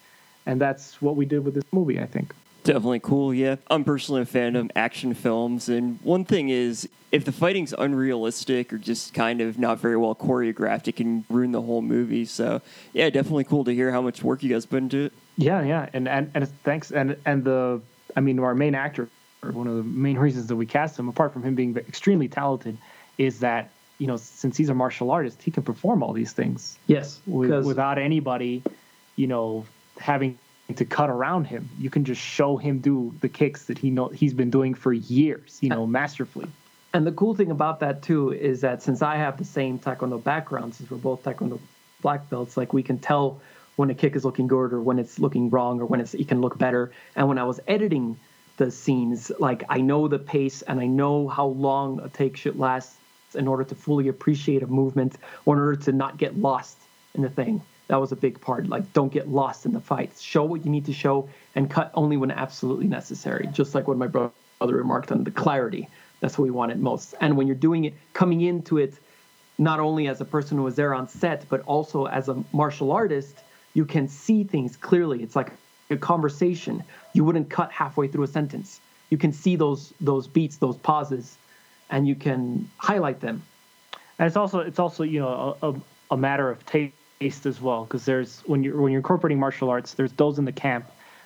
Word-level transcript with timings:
And 0.45 0.61
that's 0.61 1.01
what 1.01 1.17
we 1.17 1.25
did 1.25 1.43
with 1.43 1.55
this 1.55 1.65
movie 1.73 1.99
i 1.99 2.05
think 2.05 2.33
Definitely 2.67 2.99
cool, 2.99 3.33
yeah. 3.33 3.55
I'm 3.69 3.85
personally 3.85 4.21
a 4.21 4.25
fan 4.25 4.57
of 4.57 4.69
action 4.75 5.13
films, 5.13 5.69
and 5.69 5.99
one 6.03 6.25
thing 6.25 6.49
is 6.49 6.89
if 7.13 7.23
the 7.23 7.31
fighting's 7.31 7.73
unrealistic 7.77 8.73
or 8.73 8.77
just 8.77 9.13
kind 9.13 9.39
of 9.39 9.57
not 9.57 9.79
very 9.79 9.95
well 9.95 10.13
choreographed, 10.13 10.89
it 10.89 10.97
can 10.97 11.23
ruin 11.29 11.53
the 11.53 11.61
whole 11.61 11.81
movie. 11.81 12.25
So, 12.25 12.61
yeah, 12.91 13.09
definitely 13.09 13.45
cool 13.45 13.63
to 13.63 13.73
hear 13.73 13.89
how 13.93 14.01
much 14.01 14.21
work 14.21 14.43
you 14.43 14.49
guys 14.49 14.65
put 14.65 14.79
into 14.79 15.05
it. 15.05 15.13
Yeah, 15.37 15.61
yeah, 15.61 15.87
and 15.93 16.09
and 16.09 16.29
and 16.33 16.45
thanks, 16.63 16.91
and 16.91 17.15
and 17.25 17.45
the, 17.45 17.79
I 18.17 18.19
mean, 18.19 18.37
our 18.39 18.53
main 18.53 18.75
actor, 18.75 19.07
one 19.43 19.67
of 19.67 19.77
the 19.77 19.83
main 19.83 20.17
reasons 20.17 20.47
that 20.47 20.57
we 20.57 20.65
cast 20.65 20.99
him, 20.99 21.07
apart 21.07 21.31
from 21.31 21.43
him 21.43 21.55
being 21.55 21.73
extremely 21.77 22.27
talented, 22.27 22.77
is 23.17 23.39
that 23.39 23.69
you 23.97 24.07
know 24.07 24.17
since 24.17 24.57
he's 24.57 24.67
a 24.67 24.75
martial 24.75 25.09
artist, 25.09 25.41
he 25.41 25.51
can 25.51 25.63
perform 25.63 26.03
all 26.03 26.11
these 26.11 26.33
things. 26.33 26.77
Yes, 26.87 27.21
with, 27.27 27.63
without 27.63 27.97
anybody, 27.97 28.61
you 29.15 29.27
know, 29.27 29.65
having 29.99 30.37
to 30.75 30.85
cut 30.85 31.09
around 31.09 31.45
him. 31.45 31.69
You 31.79 31.89
can 31.89 32.03
just 32.03 32.21
show 32.21 32.57
him 32.57 32.79
do 32.79 33.15
the 33.21 33.29
kicks 33.29 33.65
that 33.65 33.77
he 33.77 33.89
know 33.89 34.09
he's 34.09 34.33
been 34.33 34.49
doing 34.49 34.73
for 34.73 34.91
years, 34.91 35.57
you 35.61 35.69
know, 35.69 35.87
masterfully. 35.87 36.47
And 36.93 37.05
the 37.05 37.11
cool 37.11 37.35
thing 37.35 37.51
about 37.51 37.79
that 37.81 38.01
too 38.01 38.31
is 38.33 38.61
that 38.61 38.81
since 38.81 39.01
I 39.01 39.15
have 39.17 39.37
the 39.37 39.45
same 39.45 39.79
taekwondo 39.79 40.21
background, 40.21 40.75
since 40.75 40.91
we're 40.91 40.97
both 40.97 41.23
taekwondo 41.23 41.59
black 42.01 42.29
belts, 42.29 42.57
like 42.57 42.73
we 42.73 42.83
can 42.83 42.99
tell 42.99 43.39
when 43.75 43.89
a 43.89 43.93
kick 43.93 44.15
is 44.15 44.25
looking 44.25 44.47
good 44.47 44.73
or 44.73 44.81
when 44.81 44.99
it's 44.99 45.19
looking 45.19 45.49
wrong 45.49 45.79
or 45.79 45.85
when 45.85 46.01
it's 46.01 46.13
it 46.13 46.27
can 46.27 46.41
look 46.41 46.57
better. 46.57 46.91
And 47.15 47.27
when 47.27 47.37
I 47.37 47.43
was 47.43 47.59
editing 47.67 48.17
the 48.57 48.71
scenes, 48.71 49.31
like 49.39 49.63
I 49.69 49.79
know 49.81 50.07
the 50.07 50.19
pace 50.19 50.63
and 50.63 50.79
I 50.79 50.87
know 50.87 51.27
how 51.27 51.47
long 51.47 51.99
a 52.01 52.09
take 52.09 52.35
should 52.35 52.57
last 52.57 52.95
in 53.35 53.47
order 53.47 53.63
to 53.63 53.75
fully 53.75 54.07
appreciate 54.07 54.63
a 54.63 54.67
movement 54.67 55.17
or 55.45 55.55
in 55.55 55.61
order 55.61 55.75
to 55.83 55.91
not 55.91 56.17
get 56.17 56.37
lost 56.37 56.77
in 57.13 57.21
the 57.21 57.29
thing. 57.29 57.61
That 57.87 58.01
was 58.01 58.11
a 58.11 58.15
big 58.15 58.39
part. 58.41 58.67
Like, 58.67 58.91
don't 58.93 59.11
get 59.11 59.29
lost 59.29 59.65
in 59.65 59.73
the 59.73 59.79
fight. 59.79 60.11
Show 60.19 60.43
what 60.43 60.65
you 60.65 60.71
need 60.71 60.85
to 60.85 60.93
show 60.93 61.29
and 61.55 61.69
cut 61.69 61.91
only 61.93 62.17
when 62.17 62.31
absolutely 62.31 62.87
necessary. 62.87 63.47
Just 63.51 63.73
like 63.75 63.87
what 63.87 63.97
my 63.97 64.07
brother 64.07 64.31
remarked 64.59 65.11
on 65.11 65.23
the 65.23 65.31
clarity. 65.31 65.87
That's 66.19 66.37
what 66.37 66.43
we 66.45 66.51
wanted 66.51 66.79
most. 66.79 67.15
And 67.21 67.37
when 67.37 67.47
you're 67.47 67.55
doing 67.55 67.85
it, 67.85 67.93
coming 68.13 68.41
into 68.41 68.77
it, 68.77 68.95
not 69.57 69.79
only 69.79 70.07
as 70.07 70.21
a 70.21 70.25
person 70.25 70.57
who 70.57 70.63
was 70.63 70.75
there 70.75 70.93
on 70.93 71.07
set, 71.07 71.45
but 71.49 71.61
also 71.61 72.05
as 72.05 72.29
a 72.29 72.43
martial 72.51 72.91
artist, 72.91 73.37
you 73.73 73.85
can 73.85 74.07
see 74.07 74.43
things 74.43 74.75
clearly. 74.75 75.23
It's 75.23 75.35
like 75.35 75.51
a 75.89 75.97
conversation. 75.97 76.83
You 77.13 77.23
wouldn't 77.23 77.49
cut 77.49 77.71
halfway 77.71 78.07
through 78.07 78.23
a 78.23 78.27
sentence. 78.27 78.79
You 79.09 79.17
can 79.17 79.31
see 79.31 79.55
those 79.55 79.93
those 80.01 80.27
beats, 80.27 80.57
those 80.57 80.75
pauses, 80.77 81.37
and 81.89 82.07
you 82.07 82.15
can 82.15 82.69
highlight 82.77 83.21
them. 83.21 83.41
And 84.19 84.27
it's 84.27 84.35
also 84.35 84.59
it's 84.59 84.79
also 84.79 85.03
you 85.03 85.21
know 85.21 85.57
a, 85.61 85.73
a 86.11 86.17
matter 86.17 86.49
of 86.49 86.65
taste 86.65 86.93
as 87.21 87.59
well 87.59 87.83
because 87.83 88.05
there's 88.05 88.41
when 88.45 88.63
you're 88.63 88.79
when 88.79 88.91
you're 88.91 88.99
incorporating 88.99 89.39
martial 89.39 89.69
arts, 89.69 89.93
there's 89.93 90.11
those 90.13 90.37
in 90.37 90.45
the 90.45 90.51
camp 90.51 90.85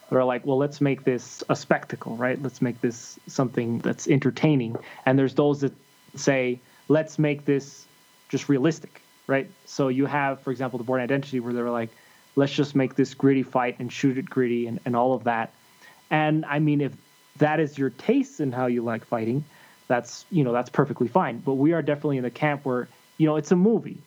that 0.09 0.17
are 0.17 0.23
like, 0.23 0.45
well, 0.45 0.57
let's 0.57 0.81
make 0.81 1.03
this 1.03 1.43
a 1.49 1.55
spectacle, 1.55 2.15
right? 2.17 2.41
Let's 2.41 2.61
make 2.61 2.81
this 2.81 3.17
something 3.27 3.79
that's 3.79 4.07
entertaining. 4.07 4.75
And 5.05 5.17
there's 5.17 5.35
those 5.35 5.61
that 5.61 5.73
say, 6.15 6.59
let's 6.89 7.17
make 7.17 7.45
this 7.45 7.85
just 8.27 8.49
realistic, 8.49 9.01
right? 9.27 9.49
So 9.65 9.87
you 9.87 10.05
have, 10.05 10.41
for 10.41 10.51
example, 10.51 10.77
the 10.77 10.83
Bourne 10.83 11.01
Identity 11.01 11.39
where 11.39 11.53
they're 11.53 11.69
like, 11.69 11.89
let's 12.35 12.51
just 12.51 12.75
make 12.75 12.95
this 12.95 13.13
gritty 13.13 13.43
fight 13.43 13.77
and 13.79 13.91
shoot 13.91 14.17
it 14.17 14.29
gritty 14.29 14.67
and, 14.67 14.79
and 14.85 14.95
all 14.95 15.13
of 15.13 15.23
that. 15.23 15.53
And 16.09 16.45
I 16.45 16.59
mean, 16.59 16.81
if 16.81 16.93
that 17.37 17.61
is 17.61 17.77
your 17.77 17.89
taste 17.89 18.41
in 18.41 18.51
how 18.51 18.65
you 18.65 18.81
like 18.81 19.05
fighting, 19.05 19.45
that's 19.87 20.25
you 20.31 20.43
know 20.43 20.53
that's 20.53 20.69
perfectly 20.69 21.07
fine. 21.07 21.39
But 21.39 21.53
we 21.53 21.73
are 21.73 21.81
definitely 21.81 22.17
in 22.17 22.23
the 22.23 22.31
camp 22.31 22.65
where 22.65 22.87
you 23.17 23.27
know 23.27 23.37
it's 23.37 23.51
a 23.51 23.55
movie. 23.55 23.97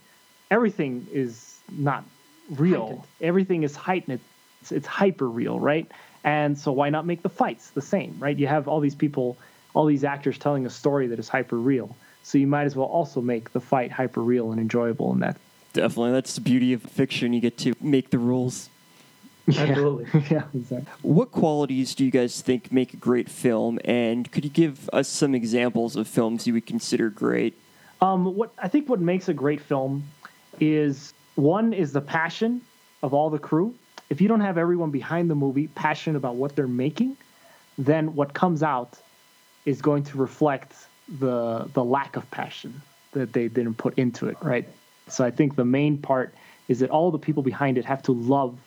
Everything 0.50 1.06
is 1.12 1.53
not 1.78 2.04
real. 2.50 2.86
Heightened. 2.86 3.04
Everything 3.20 3.62
is 3.62 3.76
heightened. 3.76 4.20
It's, 4.60 4.72
it's 4.72 4.86
hyper 4.86 5.28
real, 5.28 5.58
right? 5.58 5.90
And 6.24 6.58
so 6.58 6.72
why 6.72 6.90
not 6.90 7.06
make 7.06 7.22
the 7.22 7.28
fights 7.28 7.70
the 7.70 7.82
same, 7.82 8.16
right? 8.18 8.36
You 8.36 8.46
have 8.46 8.66
all 8.66 8.80
these 8.80 8.94
people, 8.94 9.36
all 9.74 9.84
these 9.84 10.04
actors 10.04 10.38
telling 10.38 10.64
a 10.66 10.70
story 10.70 11.06
that 11.08 11.18
is 11.18 11.28
hyper 11.28 11.56
real. 11.56 11.94
So 12.22 12.38
you 12.38 12.46
might 12.46 12.64
as 12.64 12.74
well 12.74 12.86
also 12.86 13.20
make 13.20 13.52
the 13.52 13.60
fight 13.60 13.92
hyper 13.92 14.22
real 14.22 14.50
and 14.50 14.60
enjoyable 14.60 15.12
in 15.12 15.20
that. 15.20 15.36
Definitely, 15.74 16.12
that's 16.12 16.34
the 16.34 16.40
beauty 16.40 16.72
of 16.72 16.82
fiction. 16.82 17.32
You 17.32 17.40
get 17.40 17.58
to 17.58 17.74
make 17.80 18.10
the 18.10 18.18
rules. 18.18 18.70
Absolutely. 19.48 20.06
yeah, 20.30 20.44
exactly. 20.54 20.86
What 21.02 21.30
qualities 21.32 21.94
do 21.94 22.04
you 22.04 22.10
guys 22.10 22.40
think 22.40 22.72
make 22.72 22.94
a 22.94 22.96
great 22.96 23.28
film? 23.28 23.78
And 23.84 24.30
could 24.32 24.44
you 24.44 24.50
give 24.50 24.88
us 24.92 25.08
some 25.08 25.34
examples 25.34 25.96
of 25.96 26.08
films 26.08 26.46
you 26.46 26.54
would 26.54 26.64
consider 26.64 27.10
great? 27.10 27.58
Um, 28.00 28.34
what 28.36 28.52
I 28.58 28.68
think 28.68 28.88
what 28.88 29.00
makes 29.00 29.28
a 29.28 29.34
great 29.34 29.60
film 29.60 30.04
is 30.60 31.12
one 31.34 31.72
is 31.72 31.92
the 31.92 32.00
passion 32.00 32.60
of 33.02 33.12
all 33.14 33.30
the 33.30 33.38
crew. 33.38 33.74
If 34.10 34.20
you 34.20 34.28
don't 34.28 34.40
have 34.40 34.58
everyone 34.58 34.90
behind 34.90 35.30
the 35.30 35.34
movie 35.34 35.68
passionate 35.68 36.16
about 36.16 36.36
what 36.36 36.54
they're 36.54 36.66
making, 36.68 37.16
then 37.78 38.14
what 38.14 38.34
comes 38.34 38.62
out 38.62 38.98
is 39.64 39.80
going 39.82 40.04
to 40.04 40.18
reflect 40.18 40.74
the 41.18 41.68
the 41.74 41.84
lack 41.84 42.16
of 42.16 42.30
passion 42.30 42.80
that 43.12 43.32
they 43.32 43.48
didn't 43.48 43.74
put 43.74 43.98
into 43.98 44.28
it, 44.28 44.36
right? 44.42 44.66
So 45.08 45.24
I 45.24 45.30
think 45.30 45.56
the 45.56 45.64
main 45.64 45.98
part 45.98 46.34
is 46.68 46.80
that 46.80 46.90
all 46.90 47.10
the 47.10 47.18
people 47.18 47.42
behind 47.42 47.78
it 47.78 47.84
have 47.84 48.02
to 48.04 48.12
love 48.12 48.58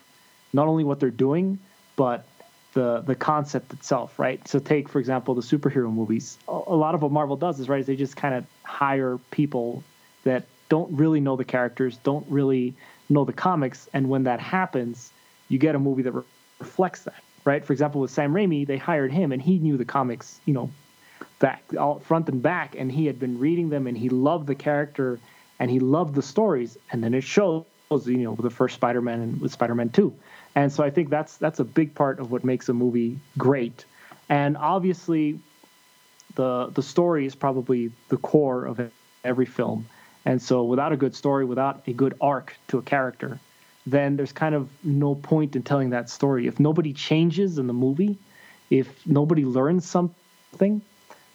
not 0.53 0.67
only 0.67 0.83
what 0.83 0.99
they're 0.99 1.09
doing, 1.09 1.59
but 1.95 2.25
the 2.73 3.01
the 3.01 3.15
concept 3.15 3.73
itself, 3.73 4.19
right? 4.19 4.45
So 4.47 4.59
take 4.59 4.89
for 4.89 4.99
example 4.99 5.33
the 5.35 5.41
superhero 5.41 5.91
movies. 5.91 6.37
A 6.47 6.75
lot 6.75 6.95
of 6.95 7.01
what 7.01 7.11
Marvel 7.11 7.35
does 7.35 7.59
is 7.59 7.69
right 7.69 7.79
is 7.79 7.87
they 7.87 7.95
just 7.95 8.15
kind 8.15 8.35
of 8.35 8.45
hire 8.63 9.17
people 9.31 9.83
that 10.23 10.45
don't 10.69 10.91
really 10.91 11.19
know 11.19 11.35
the 11.35 11.45
characters, 11.45 11.97
don't 12.03 12.25
really 12.29 12.73
know 13.09 13.25
the 13.25 13.33
comics, 13.33 13.89
and 13.93 14.09
when 14.09 14.23
that 14.23 14.39
happens, 14.39 15.11
you 15.49 15.57
get 15.57 15.75
a 15.75 15.79
movie 15.79 16.01
that 16.01 16.11
re- 16.11 16.23
reflects 16.59 17.03
that, 17.03 17.23
right? 17.45 17.63
For 17.63 17.73
example, 17.73 18.01
with 18.01 18.11
Sam 18.11 18.33
Raimi, 18.33 18.65
they 18.67 18.77
hired 18.77 19.11
him, 19.11 19.31
and 19.31 19.41
he 19.41 19.59
knew 19.59 19.77
the 19.77 19.85
comics, 19.85 20.39
you 20.45 20.53
know, 20.53 20.69
back 21.39 21.63
all 21.79 21.99
front 21.99 22.27
and 22.29 22.41
back, 22.41 22.75
and 22.77 22.91
he 22.91 23.05
had 23.05 23.19
been 23.19 23.39
reading 23.39 23.69
them, 23.69 23.87
and 23.87 23.97
he 23.97 24.09
loved 24.09 24.47
the 24.47 24.55
character, 24.55 25.19
and 25.59 25.71
he 25.71 25.79
loved 25.79 26.15
the 26.15 26.21
stories, 26.21 26.77
and 26.91 27.03
then 27.03 27.13
it 27.13 27.23
shows, 27.23 27.65
you 28.05 28.17
know, 28.17 28.31
with 28.31 28.43
the 28.43 28.49
first 28.49 28.75
Spider-Man 28.75 29.21
and 29.21 29.41
with 29.41 29.51
Spider-Man 29.51 29.89
Two, 29.89 30.13
and 30.55 30.71
so 30.71 30.83
I 30.83 30.89
think 30.89 31.09
that's 31.09 31.37
that's 31.37 31.59
a 31.59 31.63
big 31.65 31.95
part 31.95 32.19
of 32.19 32.31
what 32.31 32.43
makes 32.43 32.67
a 32.69 32.73
movie 32.73 33.17
great, 33.37 33.85
and 34.27 34.57
obviously, 34.57 35.39
the 36.35 36.71
the 36.73 36.83
story 36.83 37.25
is 37.25 37.35
probably 37.35 37.91
the 38.09 38.17
core 38.17 38.65
of 38.65 38.91
every 39.23 39.45
film 39.45 39.87
and 40.25 40.41
so, 40.41 40.63
without 40.63 40.91
a 40.91 40.97
good 40.97 41.15
story, 41.15 41.45
without 41.45 41.81
a 41.87 41.93
good 41.93 42.15
arc 42.19 42.55
to 42.67 42.77
a 42.77 42.81
character, 42.81 43.39
then 43.85 44.17
there's 44.17 44.33
kind 44.33 44.53
of 44.53 44.69
no 44.83 45.15
point 45.15 45.55
in 45.55 45.63
telling 45.63 45.89
that 45.91 46.09
story. 46.09 46.47
If 46.47 46.59
nobody 46.59 46.93
changes 46.93 47.57
in 47.57 47.67
the 47.67 47.73
movie, 47.73 48.17
if 48.69 49.05
nobody 49.07 49.45
learns 49.45 49.87
something, 49.87 50.81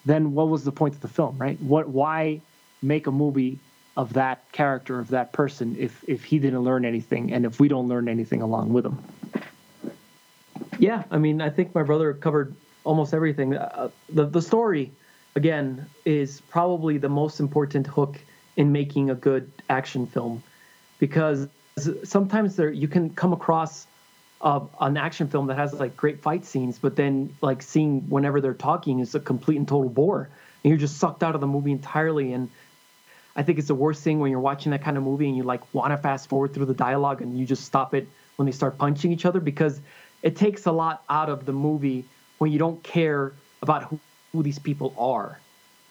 then 0.05 0.33
what 0.33 0.49
was 0.49 0.65
the 0.65 0.73
point 0.73 0.95
of 0.95 1.01
the 1.01 1.09
film, 1.09 1.39
right? 1.39 1.61
What 1.63 1.89
why 1.89 2.41
make 2.83 3.07
a 3.07 3.11
movie 3.13 3.59
of 3.97 4.13
that 4.15 4.51
character 4.53 4.99
of 4.99 5.09
that 5.09 5.33
person 5.33 5.77
if 5.79 6.05
if 6.07 6.25
he 6.25 6.39
didn't 6.39 6.61
learn 6.61 6.85
anything 6.85 7.33
and 7.33 7.45
if 7.45 7.61
we 7.61 7.69
don't 7.69 7.89
learn 7.89 8.09
anything 8.09 8.43
along 8.43 8.73
with 8.73 8.85
him? 8.85 8.99
Yeah, 10.79 11.05
I 11.11 11.19
mean, 11.19 11.41
I 11.41 11.49
think 11.49 11.75
my 11.75 11.83
brother 11.83 12.13
covered 12.13 12.55
almost 12.85 13.15
everything. 13.15 13.55
Uh, 13.57 13.91
the 14.09 14.27
the 14.27 14.43
story 14.43 14.93
again 15.37 15.87
is 16.05 16.43
probably 16.51 16.99
the 16.99 17.09
most 17.09 17.41
important 17.41 17.87
hook 17.87 18.19
in 18.57 18.73
making 18.73 19.11
a 19.11 19.15
good 19.15 19.51
action 19.69 20.07
film. 20.07 20.43
Because 20.99 21.49
sometimes 22.05 22.57
there 22.57 22.71
you 22.71 22.89
can 22.89 23.11
come 23.11 23.33
across 23.33 23.87
uh, 24.41 24.61
an 24.81 24.97
action 24.97 25.29
film 25.29 25.47
that 25.47 25.57
has 25.57 25.73
like 25.75 25.97
great 25.97 26.21
fight 26.21 26.45
scenes, 26.45 26.79
but 26.79 26.97
then 26.97 27.35
like 27.41 27.63
seeing 27.63 28.03
whenever 28.09 28.41
they're 28.41 28.55
talking 28.55 29.01
is 29.01 29.15
a 29.15 29.21
complete 29.21 29.57
and 29.57 29.69
total 29.69 29.89
bore, 29.89 30.29
and 30.63 30.71
you're 30.71 30.79
just 30.79 30.99
sucked 30.99 31.23
out 31.23 31.35
of 31.35 31.41
the 31.41 31.47
movie 31.47 31.73
entirely. 31.73 32.33
And 32.33 32.51
I 33.35 33.43
think 33.43 33.59
it's 33.59 33.69
the 33.69 33.75
worst 33.75 34.03
thing 34.03 34.21
when 34.21 34.31
you're 34.31 34.41
watching 34.41 34.71
that 34.73 34.83
kind 34.83 34.97
of 34.97 35.03
movie 35.03 35.29
and 35.29 35.37
you 35.37 35.43
like 35.43 35.63
want 35.75 35.93
to 35.93 35.97
fast 35.97 36.29
forward 36.29 36.55
through 36.55 36.67
the 36.67 36.75
dialogue 36.75 37.23
and 37.23 37.39
you 37.39 37.47
just 37.47 37.65
stop 37.65 37.95
it 37.95 38.07
when 38.37 38.47
they 38.47 38.53
start 38.53 38.79
punching 38.79 39.13
each 39.13 39.25
other. 39.25 39.41
Because 39.41 39.81
it 40.23 40.37
takes 40.37 40.67
a 40.67 40.73
lot 40.73 41.03
out 41.09 41.29
of 41.29 41.47
the 41.47 41.53
movie 41.53 42.05
when 42.39 42.53
you 42.53 42.59
don't 42.59 42.83
care 42.83 43.33
about 43.63 43.85
who, 43.85 43.99
who 44.33 44.43
these 44.43 44.59
people 44.59 44.95
are 44.99 45.39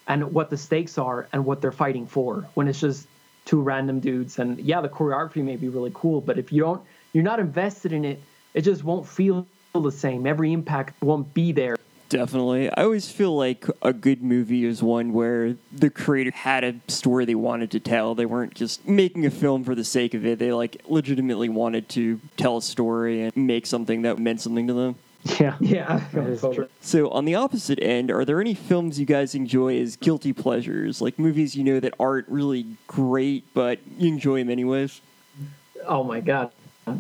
and 0.08 0.34
what 0.34 0.50
the 0.50 0.58
stakes 0.58 0.98
are 0.98 1.28
and 1.34 1.46
what 1.46 1.62
they're 1.62 1.72
fighting 1.72 2.06
for 2.06 2.48
when 2.54 2.68
it's 2.68 2.80
just 2.80 3.08
two 3.46 3.62
random 3.62 4.00
dudes 4.00 4.40
and 4.40 4.60
yeah 4.60 4.82
the 4.82 4.90
choreography 4.90 5.44
may 5.44 5.56
be 5.56 5.70
really 5.70 5.92
cool 5.94 6.22
but 6.22 6.38
if 6.38 6.52
you 6.52 6.62
don't 6.62 6.82
you're 7.14 7.24
not 7.24 7.40
invested 7.40 7.92
in 7.92 8.06
it 8.06 8.22
it 8.54 8.62
just 8.62 8.84
won't 8.84 9.08
feel 9.08 9.48
the 9.74 9.92
same 9.92 10.28
every 10.28 10.54
impact 10.54 11.02
won't 11.02 11.34
be 11.34 11.52
there 11.52 11.76
Definitely. 12.12 12.70
I 12.70 12.84
always 12.84 13.10
feel 13.10 13.38
like 13.38 13.66
a 13.82 13.94
good 13.94 14.22
movie 14.22 14.66
is 14.66 14.84
one 14.84 15.14
where 15.14 15.56
the 15.72 15.90
creator 15.90 16.32
had 16.32 16.66
a 16.66 16.76
story 16.90 17.24
they 17.24 17.36
wanted 17.36 17.72
to 17.72 17.80
tell. 17.80 18.16
They 18.16 18.26
weren't 18.26 18.54
just 18.54 18.86
making 18.86 19.26
a 19.26 19.32
film 19.32 19.64
for 19.64 19.76
the 19.76 19.86
sake 19.86 20.14
of 20.14 20.26
it. 20.26 20.38
They 20.38 20.52
like 20.52 20.82
legitimately 20.90 21.48
wanted 21.48 21.88
to 21.90 22.20
tell 22.36 22.58
a 22.58 22.62
story 22.62 23.22
and 23.22 23.34
make 23.38 23.66
something 23.66 24.02
that 24.02 24.20
meant 24.20 24.42
something 24.42 24.68
to 24.68 24.74
them. 24.74 24.96
Yeah. 25.40 25.56
Yeah. 25.60 26.04
Totally. 26.12 26.68
So, 26.82 27.10
on 27.10 27.26
the 27.26 27.36
opposite 27.36 27.82
end, 27.82 28.12
are 28.12 28.26
there 28.26 28.42
any 28.42 28.54
films 28.54 29.00
you 29.00 29.06
guys 29.06 29.36
enjoy 29.36 29.80
as 29.80 29.96
guilty 29.96 30.34
pleasures? 30.34 31.02
Like 31.02 31.20
movies 31.20 31.56
you 31.56 31.64
know 31.64 31.80
that 31.80 31.94
aren't 32.00 32.28
really 32.28 32.66
great, 32.88 33.46
but 33.54 33.80
you 33.98 34.08
enjoy 34.08 34.40
them 34.40 34.50
anyways? 34.50 35.02
Oh 35.86 36.04
my 36.04 36.22
God. 36.22 36.52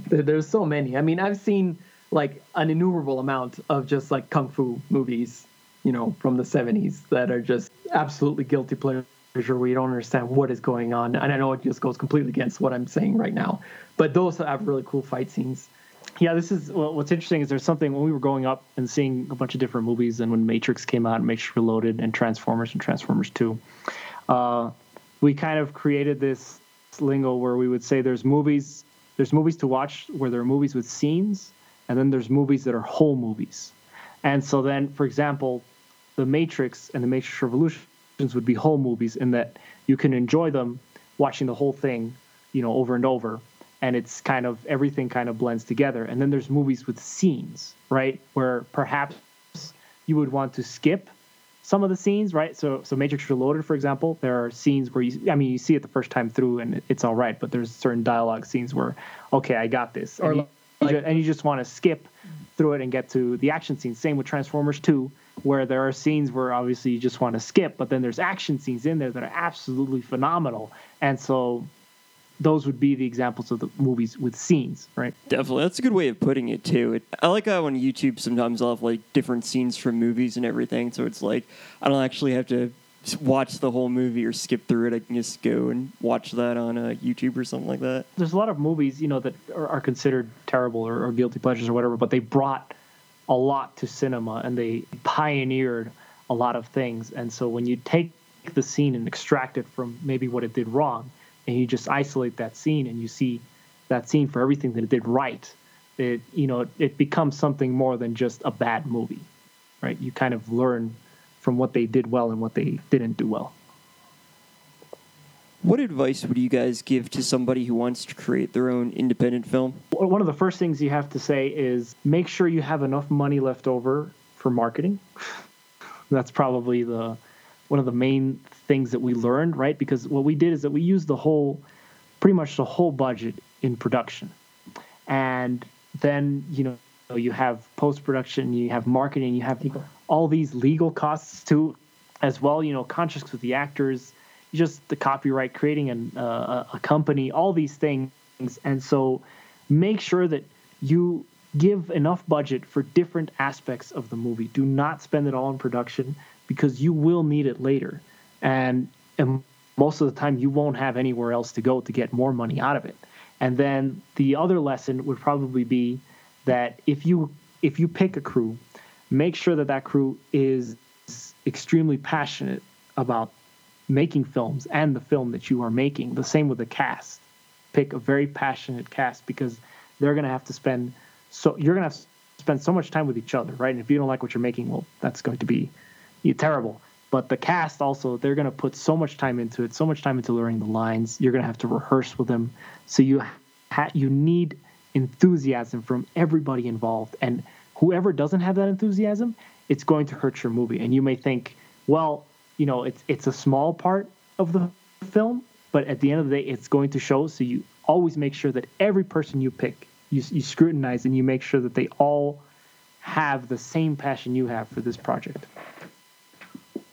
There's 0.08 0.48
so 0.48 0.66
many. 0.66 0.96
I 0.98 1.02
mean, 1.02 1.20
I've 1.20 1.38
seen 1.38 1.78
like 2.12 2.44
an 2.56 2.70
innumerable 2.70 3.20
amount 3.20 3.60
of 3.70 3.88
just 3.88 4.12
like 4.12 4.30
kung 4.30 4.50
fu 4.50 4.80
movies, 4.90 5.48
you 5.84 5.92
know, 5.92 6.16
from 6.20 6.38
the 6.38 6.44
70s 6.44 7.00
that 7.10 7.32
are 7.32 7.42
just 7.42 7.72
absolutely 7.92 8.44
guilty 8.44 8.76
pleasure 8.76 9.06
where 9.34 9.68
you 9.68 9.76
don't 9.76 9.90
understand 9.90 10.30
what 10.30 10.52
is 10.52 10.60
going 10.60 10.94
on. 10.94 11.16
And 11.16 11.32
I 11.32 11.38
know 11.38 11.54
it 11.54 11.64
just 11.64 11.82
goes 11.82 11.98
completely 11.98 12.30
against 12.30 12.62
what 12.62 12.74
I'm 12.74 12.86
saying 12.86 13.18
right 13.18 13.34
now, 13.34 13.62
but 13.98 14.14
those 14.14 14.38
have 14.38 14.68
really 14.68 14.84
cool 14.86 15.02
fight 15.02 15.32
scenes 15.32 15.70
yeah, 16.22 16.36
this 16.36 16.52
is 16.52 16.72
well, 16.72 16.94
what's 16.94 17.12
interesting 17.12 17.42
is 17.42 17.50
there's 17.50 17.64
something 17.64 17.94
when 17.94 18.04
we 18.04 18.12
were 18.12 18.20
growing 18.20 18.46
up 18.46 18.64
and 18.78 18.88
seeing 18.88 19.28
a 19.32 19.36
bunch 19.36 19.56
of 19.56 19.60
different 19.60 19.88
movies, 19.88 20.20
and 20.20 20.30
when 20.30 20.46
Matrix 20.46 20.86
came 20.86 21.08
out, 21.08 21.16
and 21.16 21.26
Matrix 21.26 21.56
Reloaded, 21.56 22.00
and 22.00 22.14
Transformers 22.14 22.74
and 22.74 22.80
Transformers 22.80 23.32
Two, 23.32 23.58
uh, 24.30 24.70
we 25.20 25.34
kind 25.34 25.58
of 25.58 25.74
created 25.74 26.20
this 26.20 26.60
lingo 27.00 27.34
where 27.38 27.58
we 27.58 27.68
would 27.68 27.84
say 27.84 28.02
there's 28.02 28.24
movies, 28.24 28.86
there's 29.18 29.34
movies 29.34 29.58
to 29.58 29.68
watch 29.68 30.06
where 30.16 30.30
there 30.30 30.42
are 30.42 30.46
movies 30.46 30.76
with 30.76 30.88
scenes, 30.88 31.52
and 31.90 31.98
then 31.98 32.12
there's 32.12 32.30
movies 32.30 32.66
that 32.66 32.76
are 32.76 32.82
whole 32.82 33.16
movies. 33.16 33.72
And 34.24 34.44
so 34.44 34.62
then, 34.62 34.94
for 34.94 35.08
example, 35.08 35.64
The 36.18 36.28
Matrix 36.28 36.92
and 36.94 37.04
The 37.04 37.08
Matrix 37.08 37.42
Revolutions 37.42 38.36
would 38.36 38.46
be 38.46 38.54
whole 38.54 38.78
movies 38.78 39.16
in 39.16 39.32
that 39.32 39.58
you 39.88 39.98
can 39.98 40.14
enjoy 40.14 40.52
them 40.52 40.80
watching 41.18 41.48
the 41.48 41.56
whole 41.56 41.74
thing, 41.74 42.16
you 42.54 42.62
know, 42.62 42.74
over 42.74 42.94
and 42.94 43.08
over. 43.08 43.40
And 43.82 43.96
it's 43.96 44.22
kind 44.22 44.46
of 44.46 44.64
everything 44.68 45.10
kind 45.10 45.28
of 45.28 45.38
blends 45.38 45.64
together. 45.64 46.06
And 46.06 46.22
then 46.22 46.30
there's 46.30 46.50
movies 46.50 46.86
with 46.86 47.00
scenes, 47.00 47.74
right? 47.90 48.20
Where 48.34 48.62
perhaps 48.72 49.16
you 50.06 50.18
would 50.18 50.32
want 50.32 50.54
to 50.54 50.64
skip 50.64 51.10
some 51.64 51.84
of 51.84 51.90
the 51.90 51.96
scenes, 51.96 52.34
right? 52.34 52.58
So, 52.58 52.82
so 52.84 52.96
Matrix 52.96 53.30
Reloaded, 53.30 53.66
for 53.66 53.76
example, 53.76 54.18
there 54.22 54.44
are 54.44 54.52
scenes 54.52 54.94
where 54.94 55.04
you, 55.04 55.32
I 55.32 55.36
mean, 55.36 55.52
you 55.52 55.58
see 55.58 55.76
it 55.76 55.82
the 55.82 55.88
first 55.88 56.12
time 56.12 56.30
through 56.30 56.60
and 56.60 56.82
it's 56.90 57.04
all 57.04 57.16
right, 57.16 57.40
but 57.40 57.52
there's 57.52 57.72
certain 57.72 58.04
dialogue 58.04 58.46
scenes 58.46 58.74
where, 58.74 58.96
okay, 59.32 59.56
I 59.56 59.68
got 59.68 59.94
this, 59.94 60.20
or 60.20 60.32
and, 60.32 60.38
you, 60.42 60.48
like, 60.82 61.04
and 61.06 61.18
you 61.18 61.24
just 61.24 61.44
want 61.44 61.60
to 61.60 61.66
skip 61.66 62.08
through 62.58 62.74
it 62.74 62.82
and 62.82 62.92
get 62.92 63.10
to 63.12 63.38
the 63.38 63.52
action 63.52 63.78
scenes. 63.80 64.00
Same 64.00 64.18
with 64.18 64.28
Transformers 64.28 64.80
2, 64.80 65.10
where 65.44 65.66
there 65.66 65.88
are 65.88 65.92
scenes 65.92 66.32
where 66.32 66.52
obviously 66.52 66.92
you 66.92 67.00
just 67.00 67.22
want 67.22 67.34
to 67.34 67.40
skip, 67.40 67.78
but 67.78 67.90
then 67.90 68.02
there's 68.02 68.20
action 68.20 68.60
scenes 68.60 68.86
in 68.86 69.00
there 69.00 69.12
that 69.12 69.24
are 69.24 69.32
absolutely 69.34 70.02
phenomenal. 70.02 70.72
And 71.00 71.20
so 71.20 71.66
those 72.42 72.66
would 72.66 72.80
be 72.80 72.96
the 72.96 73.06
examples 73.06 73.52
of 73.52 73.60
the 73.60 73.70
movies 73.78 74.18
with 74.18 74.36
scenes, 74.36 74.88
right? 74.96 75.14
Definitely. 75.30 75.64
That's 75.64 75.80
a 75.80 75.82
good 75.82 75.94
way 75.94 76.08
of 76.08 76.20
putting 76.20 76.50
it, 76.50 76.64
too. 76.64 76.94
It, 76.94 77.04
I 77.22 77.28
like 77.28 77.46
how 77.46 77.66
on 77.66 77.76
YouTube 77.76 78.20
sometimes 78.20 78.62
I'll 78.62 78.72
have 78.76 78.82
like 78.82 79.00
different 79.14 79.46
scenes 79.46 79.78
from 79.78 79.96
movies 79.96 80.38
and 80.38 80.46
everything. 80.46 80.92
So 80.92 81.06
it's 81.06 81.22
like 81.22 81.48
I 81.82 81.90
don't 81.90 82.04
actually 82.04 82.34
have 82.34 82.48
to 82.48 82.74
watch 83.20 83.60
the 83.60 83.72
whole 83.72 83.90
movie 83.90 84.26
or 84.26 84.34
skip 84.34 84.68
through 84.68 84.88
it. 84.88 84.94
I 84.94 85.00
can 85.00 85.16
just 85.16 85.42
go 85.42 85.70
and 85.70 85.92
watch 86.02 86.32
that 86.34 86.58
on 86.58 86.78
uh, 86.78 86.96
YouTube 87.04 87.38
or 87.38 87.44
something 87.44 87.68
like 87.68 87.80
that. 87.80 88.06
There's 88.18 88.34
a 88.34 88.38
lot 88.38 88.50
of 88.50 88.60
movies, 88.60 89.02
you 89.02 89.08
know, 89.08 89.20
that 89.20 89.34
are, 89.56 89.68
are 89.68 89.82
considered 89.82 90.30
terrible 90.48 90.82
or, 90.82 91.06
or 91.06 91.12
guilty 91.12 91.40
pleasures 91.40 91.70
or 91.70 91.74
whatever, 91.74 91.98
but 91.98 92.10
they 92.10 92.20
brought 92.20 92.74
a 93.28 93.34
lot 93.34 93.76
to 93.78 93.88
cinema 93.88 94.42
and 94.44 94.58
they 94.58 94.84
pioneered 95.04 95.92
a 96.30 96.34
lot 96.34 96.56
of 96.56 96.68
things. 96.68 97.12
And 97.12 97.32
so 97.32 97.48
when 97.48 97.66
you 97.66 97.76
take 97.76 98.12
the 98.54 98.64
scene 98.64 98.96
and 98.96 99.08
extract 99.08 99.58
it 99.58 99.68
from 99.68 99.98
maybe 100.04 100.28
what 100.28 100.44
it 100.44 100.54
did 100.54 100.68
wrong, 100.68 101.10
and 101.48 101.56
you 101.56 101.66
just 101.68 101.90
isolate 101.90 102.38
that 102.38 102.56
scene 102.56 102.88
and 102.88 103.00
you 103.00 103.08
see 103.08 103.42
that 103.88 104.10
scene 104.10 104.28
for 104.28 104.42
everything 104.42 104.74
that 104.74 104.84
it 104.84 104.90
did 104.90 105.08
right, 105.08 105.54
it 105.98 106.22
you 106.34 106.48
know 106.48 106.68
it 106.80 106.98
becomes 106.98 107.38
something 107.38 107.72
more 107.72 107.98
than 107.98 108.16
just 108.16 108.42
a 108.46 108.52
bad 108.52 108.86
movie, 108.86 109.22
right? 109.82 110.00
You 110.00 110.12
kind 110.12 110.34
of 110.34 110.52
learn 110.52 110.96
from 111.40 111.58
what 111.58 111.74
they 111.74 111.86
did 111.86 112.10
well 112.10 112.32
and 112.32 112.40
what 112.40 112.54
they 112.54 112.80
didn't 112.90 113.18
do 113.18 113.28
well. 113.28 113.54
What 115.64 115.80
advice 115.80 116.26
would 116.26 116.38
you 116.40 116.50
guys 116.50 116.82
give 116.82 117.12
to 117.12 117.24
somebody 117.24 117.66
who 117.66 117.76
wants 117.76 118.06
to 118.06 118.16
create 118.16 118.52
their 118.52 118.72
own 118.72 118.92
independent 118.94 119.46
film? 119.46 119.74
One 119.92 120.20
of 120.20 120.26
the 120.26 120.34
first 120.34 120.58
things 120.58 120.82
you 120.82 120.90
have 120.90 121.10
to 121.12 121.20
say 121.20 121.48
is 121.50 121.96
make 122.04 122.28
sure 122.28 122.48
you 122.48 122.64
have 122.64 122.82
enough 122.82 123.12
money 123.12 123.40
left 123.40 123.68
over 123.68 124.12
for 124.38 124.50
marketing. 124.50 125.00
That's 126.12 126.32
probably 126.32 126.82
the 126.84 127.16
one 127.72 127.80
of 127.80 127.86
the 127.86 127.92
main 127.94 128.38
things 128.68 128.92
that 128.92 129.00
we 129.00 129.14
learned, 129.14 129.56
right? 129.56 129.78
Because 129.78 130.06
what 130.06 130.26
we 130.26 130.36
did 130.36 130.52
is 130.52 130.62
that 130.64 130.72
we 130.72 130.82
used 130.82 131.08
the 131.08 131.16
whole, 131.16 131.58
pretty 132.20 132.34
much 132.34 132.58
the 132.58 132.66
whole 132.66 132.92
budget 132.92 133.36
in 133.62 133.78
production. 133.78 134.30
And 135.08 135.66
then, 136.02 136.44
you 136.52 136.66
know, 136.66 137.16
you 137.16 137.32
have 137.32 137.66
post 137.78 138.04
production, 138.04 138.52
you 138.52 138.70
have 138.72 138.86
marketing, 138.88 139.36
you 139.36 139.44
have 139.44 139.66
all 140.10 140.28
these 140.28 140.54
legal 140.54 140.92
costs 140.92 141.46
too, 141.46 141.78
as 142.22 142.42
well, 142.42 142.62
you 142.62 142.74
know, 142.74 142.84
contracts 142.84 143.32
with 143.32 143.40
the 143.40 143.54
actors 143.54 144.12
just 144.54 144.86
the 144.90 144.98
copyright, 144.98 145.54
creating 145.54 145.90
an, 145.90 146.12
uh, 146.18 146.66
a 146.74 146.80
company, 146.80 147.32
all 147.32 147.54
these 147.54 147.76
things. 147.76 148.12
And 148.66 148.84
so 148.84 149.22
make 149.70 150.02
sure 150.02 150.28
that 150.28 150.44
you 150.82 151.26
give 151.58 151.90
enough 151.90 152.22
budget 152.28 152.66
for 152.66 152.82
different 152.82 153.32
aspects 153.40 153.92
of 153.92 154.10
the 154.10 154.18
movie. 154.18 154.50
Do 154.50 154.66
not 154.66 155.02
spend 155.02 155.28
it 155.30 155.34
all 155.34 155.46
on 155.46 155.58
production 155.58 156.16
because 156.52 156.82
you 156.82 156.92
will 156.92 157.24
need 157.24 157.46
it 157.46 157.62
later. 157.62 158.02
And, 158.42 158.90
and 159.18 159.42
most 159.78 160.02
of 160.02 160.14
the 160.14 160.20
time, 160.20 160.38
you 160.38 160.50
won't 160.50 160.76
have 160.76 160.98
anywhere 160.98 161.32
else 161.32 161.54
to 161.54 161.62
go 161.62 161.80
to 161.80 161.92
get 161.94 162.12
more 162.12 162.34
money 162.34 162.60
out 162.60 162.76
of 162.76 162.84
it. 162.84 162.98
And 163.40 163.56
then 163.56 164.02
the 164.16 164.36
other 164.36 164.60
lesson 164.60 165.06
would 165.06 165.18
probably 165.18 165.64
be 165.64 166.02
that 166.44 166.82
if 166.86 167.06
you 167.06 167.32
if 167.62 167.80
you 167.80 167.88
pick 167.88 168.18
a 168.18 168.22
crew, 168.22 168.58
make 169.10 169.38
sure 169.38 169.56
that 169.56 169.68
that 169.68 169.86
crew 169.86 170.18
is 170.34 170.76
extremely 171.48 171.98
passionate 171.98 172.62
about 172.98 173.32
making 173.88 174.26
films 174.26 174.66
and 174.66 174.94
the 174.94 175.00
film 175.00 175.32
that 175.32 175.50
you 175.50 175.64
are 175.64 175.72
making. 175.72 176.16
The 176.16 176.24
same 176.24 176.50
with 176.50 176.58
the 176.58 176.66
cast. 176.66 177.22
Pick 177.72 177.94
a 177.94 178.00
very 178.00 178.28
passionate 178.28 178.90
cast 178.90 179.26
because 179.26 179.58
they're 180.02 180.16
going 180.16 180.26
to 180.26 180.30
have 180.30 180.46
to 180.46 180.54
spend 180.54 180.92
so 181.30 181.56
you're 181.58 181.76
going 181.76 181.90
to 181.90 181.96
have 181.96 182.02
to 182.02 182.08
spend 182.40 182.62
so 182.62 182.74
much 182.74 182.92
time 182.92 183.08
with 183.08 183.18
each 183.18 183.36
other, 183.36 183.54
right? 183.54 183.70
And 183.70 183.80
if 183.80 183.90
you 183.90 183.98
don't 183.98 184.10
like 184.10 184.22
what 184.22 184.34
you're 184.34 184.42
making, 184.42 184.70
well, 184.70 184.86
that's 185.00 185.22
going 185.22 185.38
to 185.38 185.46
be 185.46 185.70
terrible. 186.24 186.82
But 187.12 187.28
the 187.28 187.38
cast 187.38 187.82
also, 187.82 188.18
they're 188.18 188.36
going 188.36 188.46
to 188.46 188.52
put 188.52 188.76
so 188.76 188.96
much 188.96 189.18
time 189.18 189.40
into 189.40 189.64
it, 189.64 189.74
so 189.74 189.86
much 189.86 190.02
time 190.02 190.18
into 190.18 190.32
learning 190.32 190.60
the 190.60 190.66
lines. 190.66 191.20
You're 191.20 191.34
going 191.34 191.42
to 191.42 191.48
have 191.48 191.58
to 191.60 191.68
rehearse 191.68 192.18
with 192.18 192.28
them. 192.28 192.52
So 192.86 193.04
you 193.04 193.22
ha- 193.70 193.92
you 193.94 194.10
need 194.10 194.58
enthusiasm 194.94 195.82
from 195.82 196.08
everybody 196.16 196.68
involved. 196.68 197.18
And 197.22 197.44
whoever 197.76 198.14
doesn't 198.14 198.40
have 198.40 198.56
that 198.56 198.70
enthusiasm, 198.70 199.36
it's 199.68 199.84
going 199.84 200.06
to 200.08 200.16
hurt 200.16 200.42
your 200.42 200.52
movie. 200.54 200.80
And 200.80 200.94
you 200.94 201.02
may 201.02 201.16
think, 201.16 201.56
well, 201.88 202.26
you 202.58 202.66
know 202.66 202.84
it's 202.84 203.04
it's 203.08 203.28
a 203.28 203.34
small 203.34 203.74
part 203.74 204.08
of 204.38 204.54
the 204.54 204.70
film, 205.06 205.44
but 205.72 205.88
at 205.88 206.00
the 206.00 206.12
end 206.12 206.22
of 206.22 206.30
the 206.30 206.38
day, 206.38 206.44
it's 206.44 206.68
going 206.68 206.92
to 206.92 207.00
show. 207.00 207.28
So 207.28 207.44
you 207.44 207.64
always 207.84 208.16
make 208.16 208.34
sure 208.34 208.52
that 208.52 208.68
every 208.80 209.04
person 209.04 209.42
you 209.42 209.52
pick, 209.52 209.88
you, 210.12 210.24
you 210.32 210.42
scrutinize 210.42 211.06
and 211.06 211.16
you 211.16 211.24
make 211.24 211.42
sure 211.42 211.60
that 211.60 211.74
they 211.74 211.88
all 211.98 212.42
have 213.02 213.48
the 213.48 213.58
same 213.58 213.96
passion 213.96 214.36
you 214.36 214.48
have 214.48 214.68
for 214.68 214.82
this 214.82 214.96
project. 214.96 215.46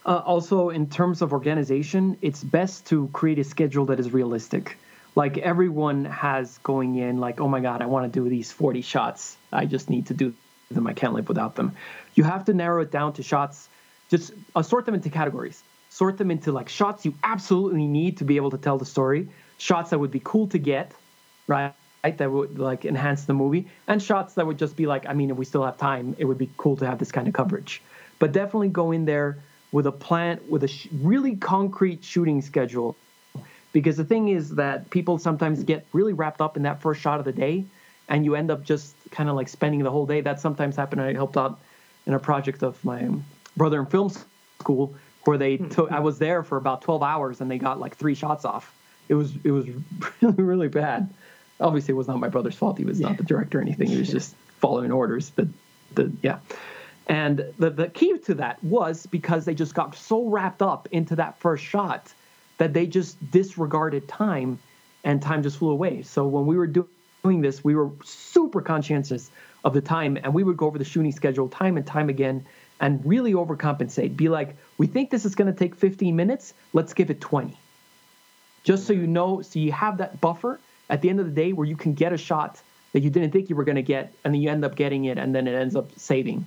Uh, 0.09 0.23
also, 0.25 0.71
in 0.71 0.89
terms 0.89 1.21
of 1.21 1.35
organization, 1.35 2.17
it's 2.23 2.43
best 2.43 2.87
to 2.87 3.09
create 3.13 3.39
a 3.39 3.45
schedule 3.45 3.85
that 3.85 4.01
is 4.01 4.11
realistic. 4.11 4.79
Like 5.15 5.37
everyone 5.37 6.07
has 6.07 6.57
going 6.63 6.95
in, 6.95 7.21
like, 7.21 7.43
oh 7.43 7.49
my 7.49 7.61
God, 7.61 7.83
I 7.83 7.87
want 7.87 8.11
to 8.11 8.21
do 8.21 8.27
these 8.27 8.51
40 8.51 8.81
shots. 8.81 9.37
I 9.53 9.67
just 9.67 9.91
need 9.91 10.07
to 10.07 10.15
do 10.15 10.33
them. 10.71 10.87
I 10.87 10.95
can't 10.95 11.13
live 11.13 11.29
without 11.29 11.57
them. 11.57 11.77
You 12.15 12.25
have 12.25 12.47
to 12.47 12.55
narrow 12.55 12.81
it 12.81 12.91
down 12.91 13.13
to 13.15 13.23
shots 13.23 13.69
just 14.09 14.33
uh, 14.57 14.63
sort 14.63 14.87
them 14.87 14.95
into 14.95 15.11
categories. 15.11 15.63
Sort 15.91 16.17
them 16.17 16.31
into 16.31 16.53
like 16.53 16.71
shots 16.71 17.05
you 17.05 17.13
absolutely 17.23 17.87
need 17.87 18.17
to 18.17 18.25
be 18.25 18.37
able 18.37 18.53
to 18.53 18.59
tell 18.59 18.79
the 18.79 18.87
story, 18.87 19.29
shots 19.59 19.91
that 19.91 19.99
would 19.99 20.11
be 20.11 20.23
cool 20.25 20.47
to 20.49 20.59
get, 20.59 20.91
right? 21.47 21.75
That 22.03 22.31
would 22.31 22.59
like 22.59 22.87
enhance 22.87 23.27
the 23.27 23.35
movie, 23.35 23.69
and 23.87 24.03
shots 24.03 24.35
that 24.35 24.47
would 24.47 24.59
just 24.59 24.75
be 24.75 24.87
like, 24.87 25.07
I 25.07 25.13
mean, 25.13 25.31
if 25.31 25.37
we 25.37 25.45
still 25.45 25.65
have 25.65 25.77
time, 25.77 26.17
it 26.17 26.25
would 26.25 26.39
be 26.39 26.49
cool 26.57 26.77
to 26.79 26.87
have 26.87 26.99
this 26.99 27.13
kind 27.13 27.29
of 27.29 27.35
coverage. 27.35 27.83
But 28.19 28.33
definitely 28.33 28.69
go 28.69 28.93
in 28.93 29.05
there 29.05 29.39
with 29.73 29.87
a 29.87 29.93
plan, 29.93 30.41
with 30.49 30.65
a 30.65 30.69
sh- 30.69 30.89
really 31.03 31.37
concrete 31.37 32.05
shooting 32.05 32.43
schedule. 32.43 32.97
Because 33.73 33.97
the 33.97 34.05
thing 34.05 34.29
is 34.29 34.55
that 34.55 34.89
people 34.91 35.19
sometimes 35.19 35.63
get 35.63 35.87
really 35.93 36.15
wrapped 36.15 36.41
up 36.41 36.57
in 36.57 36.63
that 36.63 36.81
first 36.81 37.01
shot 37.01 37.19
of 37.19 37.25
the 37.25 37.33
day, 37.33 37.65
and 38.09 38.25
you 38.25 38.35
end 38.35 38.51
up 38.51 38.65
just 38.65 38.95
kind 39.11 39.29
of 39.29 39.37
like 39.37 39.49
spending 39.49 39.83
the 39.83 39.91
whole 39.91 40.07
day. 40.07 40.21
That 40.23 40.41
sometimes 40.41 40.77
happened. 40.77 41.03
I 41.03 41.13
helped 41.13 41.37
out 41.37 41.61
in 42.07 42.15
a 42.15 42.19
project 42.19 42.63
of 42.63 42.83
my 42.85 43.09
brother 43.57 43.81
in 43.81 43.87
film 43.87 44.11
school 44.61 44.95
where 45.25 45.37
they 45.37 45.57
hmm. 45.57 45.69
took 45.69 45.93
I 45.93 46.01
was 46.01 46.19
there 46.19 46.43
for 46.43 46.57
about 46.57 46.83
12 46.83 47.03
hours 47.03 47.41
and 47.41 47.51
they 47.51 47.59
got 47.59 47.79
like 47.79 47.97
three 47.97 48.15
shots 48.15 48.45
off. 48.45 48.73
It 49.09 49.15
was 49.15 49.33
it 49.45 49.51
was 49.51 49.67
really 50.23 50.43
really 50.43 50.69
bad. 50.69 51.13
Obviously, 51.61 51.93
it 51.93 51.97
was 51.97 52.09
not 52.09 52.19
my 52.19 52.29
brother's 52.29 52.55
fault. 52.55 52.79
He 52.79 52.85
was 52.85 53.01
yeah. 53.01 53.09
not 53.09 53.19
the 53.19 53.25
director 53.25 53.59
or 53.59 53.63
anything. 53.63 53.89
He 53.89 53.99
was 53.99 54.11
just 54.11 54.35
following 54.61 54.93
orders. 54.93 55.31
but 55.31 55.49
the 55.95 56.13
yeah. 56.23 56.39
And 57.09 57.55
the, 57.59 57.71
the 57.71 57.89
key 57.89 58.19
to 58.19 58.35
that 58.35 58.63
was 58.63 59.07
because 59.07 59.45
they 59.45 59.55
just 59.55 59.75
got 59.75 59.95
so 59.95 60.27
wrapped 60.29 60.61
up 60.61 60.89
into 60.91 61.17
that 61.17 61.39
first 61.41 61.65
shot 61.65 62.13
that 62.59 62.75
they 62.75 62.87
just 62.87 63.31
disregarded 63.31 64.07
time 64.09 64.59
and 65.05 65.23
time 65.23 65.43
just 65.43 65.59
flew 65.59 65.71
away. 65.71 66.03
So 66.03 66.27
when 66.27 66.45
we 66.45 66.57
were 66.57 66.67
doing 66.67 67.41
this, 67.41 67.65
we 67.65 67.75
were 67.75 67.91
super 68.05 68.61
conscientious 68.61 69.31
of 69.65 69.73
the 69.73 69.81
time 69.81 70.19
and 70.23 70.35
we 70.35 70.43
would 70.43 70.57
go 70.57 70.67
over 70.67 70.79
the 70.79 70.85
shooting 70.85 71.13
schedule 71.13 71.49
time 71.49 71.77
and 71.79 71.87
time 71.87 72.11
again 72.11 72.45
and 72.81 73.05
really 73.07 73.33
overcompensate. 73.33 74.17
Be 74.17 74.29
like, 74.29 74.57
we 74.77 74.87
think 74.87 75.11
this 75.11 75.25
is 75.25 75.35
going 75.35 75.51
to 75.51 75.59
take 75.59 75.75
15 75.75 76.15
minutes. 76.15 76.53
Let's 76.75 76.93
give 76.93 77.11
it 77.11 77.21
20. 77.21 77.57
Just 78.65 78.87
so 78.87 78.93
you 78.93 79.07
know, 79.07 79.41
so 79.41 79.59
you 79.59 79.73
have 79.73 79.97
that 79.99 80.21
buffer 80.21 80.61
at 80.91 81.01
the 81.01 81.09
end 81.09 81.21
of 81.21 81.27
the 81.27 81.33
day 81.33 81.53
where 81.55 81.67
you 81.67 81.77
can 81.77 81.95
get 81.95 82.13
a 82.13 82.19
shot 82.19 82.61
that 82.93 83.01
you 83.01 83.11
didn't 83.11 83.31
think 83.31 83.49
you 83.49 83.57
were 83.57 83.65
going 83.65 83.77
to 83.77 83.83
get, 83.83 84.13
and 84.25 84.35
then 84.35 84.41
you 84.41 84.51
end 84.51 84.65
up 84.65 84.75
getting 84.75 85.05
it, 85.05 85.19
and 85.19 85.35
then 85.35 85.47
it 85.47 85.55
ends 85.55 85.77
up 85.77 85.91
saving 85.99 86.45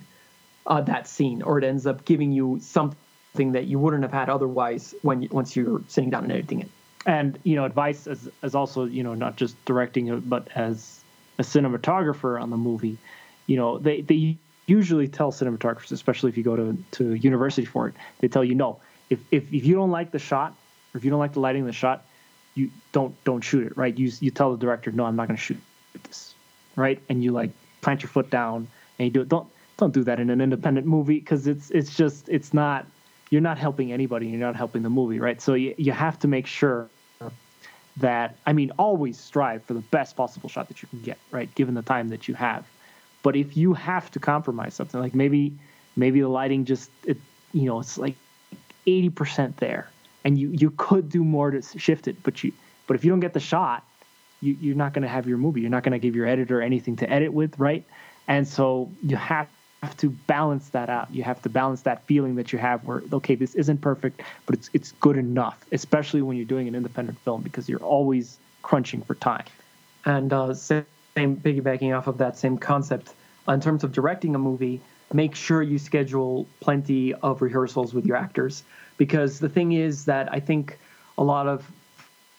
uh, 0.66 0.80
that 0.82 1.08
scene, 1.08 1.42
or 1.42 1.58
it 1.58 1.64
ends 1.64 1.86
up 1.86 2.04
giving 2.04 2.32
you 2.32 2.58
something 2.62 3.52
that 3.52 3.64
you 3.64 3.78
wouldn't 3.78 4.02
have 4.02 4.12
had 4.12 4.28
otherwise 4.28 4.94
when 5.02 5.22
you, 5.22 5.28
once 5.30 5.56
you're 5.56 5.82
sitting 5.88 6.10
down 6.10 6.24
and 6.24 6.32
editing 6.32 6.60
it. 6.60 6.68
And 7.04 7.38
you 7.42 7.56
know, 7.56 7.64
advice 7.64 8.06
as 8.06 8.28
as 8.42 8.54
also 8.54 8.84
you 8.84 9.02
know 9.02 9.14
not 9.14 9.36
just 9.36 9.62
directing 9.64 10.08
it, 10.08 10.28
but 10.28 10.48
as 10.54 11.02
a 11.38 11.42
cinematographer 11.42 12.40
on 12.40 12.50
the 12.50 12.56
movie. 12.56 12.98
You 13.46 13.56
know, 13.56 13.78
they 13.78 14.02
they 14.02 14.36
usually 14.66 15.08
tell 15.08 15.32
cinematographers, 15.32 15.92
especially 15.92 16.30
if 16.30 16.36
you 16.36 16.44
go 16.44 16.56
to, 16.56 16.78
to 16.92 17.14
university 17.14 17.64
for 17.64 17.88
it, 17.88 17.94
they 18.20 18.28
tell 18.28 18.44
you 18.44 18.54
no. 18.54 18.80
If, 19.10 19.20
if 19.30 19.52
if 19.52 19.64
you 19.64 19.74
don't 19.74 19.90
like 19.90 20.10
the 20.10 20.18
shot, 20.18 20.54
or 20.94 20.98
if 20.98 21.04
you 21.04 21.10
don't 21.10 21.20
like 21.20 21.32
the 21.32 21.40
lighting 21.40 21.62
of 21.62 21.66
the 21.66 21.72
shot, 21.72 22.04
you 22.54 22.70
don't 22.92 23.14
don't 23.24 23.42
shoot 23.42 23.66
it, 23.66 23.76
right? 23.76 23.96
You 23.96 24.12
you 24.20 24.30
tell 24.30 24.52
the 24.52 24.58
director, 24.58 24.92
no, 24.92 25.04
I'm 25.04 25.16
not 25.16 25.28
going 25.28 25.36
to 25.36 25.42
shoot 25.42 25.60
this, 26.04 26.34
right? 26.76 27.00
And 27.08 27.22
you 27.22 27.32
like 27.32 27.50
plant 27.80 28.02
your 28.02 28.10
foot 28.10 28.30
down 28.30 28.68
and 28.98 29.06
you 29.06 29.10
do 29.10 29.20
it. 29.22 29.28
Don't 29.28 29.48
don't 29.76 29.92
do 29.92 30.04
that 30.04 30.20
in 30.20 30.30
an 30.30 30.40
independent 30.40 30.86
movie 30.86 31.18
because 31.18 31.46
it's 31.46 31.70
it's 31.70 31.94
just 31.96 32.28
it's 32.28 32.54
not 32.54 32.86
you're 33.30 33.40
not 33.40 33.56
helping 33.58 33.92
anybody. 33.92 34.28
You're 34.28 34.40
not 34.40 34.56
helping 34.56 34.82
the 34.82 34.90
movie, 34.90 35.18
right? 35.18 35.40
So 35.40 35.54
you 35.54 35.74
you 35.78 35.92
have 35.92 36.18
to 36.20 36.28
make 36.28 36.46
sure 36.46 36.88
that 37.98 38.36
I 38.46 38.52
mean 38.52 38.72
always 38.78 39.18
strive 39.18 39.64
for 39.64 39.74
the 39.74 39.80
best 39.80 40.16
possible 40.16 40.48
shot 40.48 40.68
that 40.68 40.82
you 40.82 40.88
can 40.88 41.00
get, 41.00 41.18
right? 41.30 41.52
Given 41.54 41.74
the 41.74 41.82
time 41.82 42.08
that 42.10 42.28
you 42.28 42.34
have. 42.34 42.66
But 43.22 43.36
if 43.36 43.56
you 43.56 43.74
have 43.74 44.10
to 44.12 44.18
compromise 44.18 44.74
something, 44.74 45.00
like 45.00 45.14
maybe 45.14 45.52
maybe 45.96 46.20
the 46.20 46.28
lighting 46.28 46.64
just 46.64 46.90
it, 47.04 47.18
you 47.52 47.64
know 47.64 47.80
it's 47.80 47.98
like 47.98 48.16
80% 48.86 49.56
there 49.56 49.88
and 50.24 50.38
you 50.38 50.50
you 50.50 50.70
could 50.70 51.08
do 51.08 51.24
more 51.24 51.50
to 51.50 51.62
shift 51.78 52.08
it 52.08 52.22
but 52.22 52.42
you 52.42 52.52
but 52.86 52.94
if 52.94 53.04
you 53.04 53.10
don't 53.10 53.20
get 53.20 53.32
the 53.32 53.40
shot 53.40 53.84
you, 54.40 54.56
you're 54.60 54.76
not 54.76 54.92
going 54.92 55.02
to 55.02 55.08
have 55.08 55.28
your 55.28 55.38
movie 55.38 55.60
you're 55.60 55.70
not 55.70 55.82
going 55.82 55.92
to 55.92 55.98
give 55.98 56.16
your 56.16 56.26
editor 56.26 56.60
anything 56.60 56.96
to 56.96 57.10
edit 57.10 57.32
with 57.32 57.58
right 57.58 57.84
and 58.28 58.46
so 58.46 58.90
you 59.02 59.16
have 59.16 59.48
to 59.98 60.10
balance 60.10 60.68
that 60.70 60.88
out. 60.88 61.12
You 61.12 61.24
have 61.24 61.42
to 61.42 61.48
balance 61.48 61.82
that 61.82 62.04
feeling 62.06 62.36
that 62.36 62.52
you 62.52 62.58
have 62.58 62.84
where 62.84 63.02
okay 63.12 63.34
this 63.34 63.54
isn't 63.54 63.80
perfect 63.80 64.22
but 64.46 64.54
it's 64.54 64.70
it's 64.72 64.92
good 64.92 65.16
enough 65.16 65.64
especially 65.72 66.22
when 66.22 66.36
you're 66.36 66.46
doing 66.46 66.68
an 66.68 66.74
independent 66.74 67.18
film 67.20 67.42
because 67.42 67.68
you're 67.68 67.82
always 67.82 68.38
crunching 68.62 69.02
for 69.02 69.14
time. 69.14 69.44
And 70.04 70.32
uh, 70.32 70.54
same 70.54 70.86
piggybacking 71.16 71.96
off 71.96 72.06
of 72.06 72.18
that 72.18 72.38
same 72.38 72.58
concept 72.58 73.14
in 73.48 73.60
terms 73.60 73.82
of 73.84 73.92
directing 73.92 74.34
a 74.34 74.38
movie 74.38 74.80
make 75.12 75.34
sure 75.34 75.62
you 75.62 75.78
schedule 75.78 76.46
plenty 76.60 77.12
of 77.12 77.42
rehearsals 77.42 77.92
with 77.92 78.06
your 78.06 78.16
actors. 78.16 78.62
Because 78.96 79.40
the 79.40 79.48
thing 79.48 79.72
is 79.72 80.06
that 80.06 80.32
I 80.32 80.40
think 80.40 80.78
a 81.18 81.24
lot 81.24 81.46
of 81.46 81.70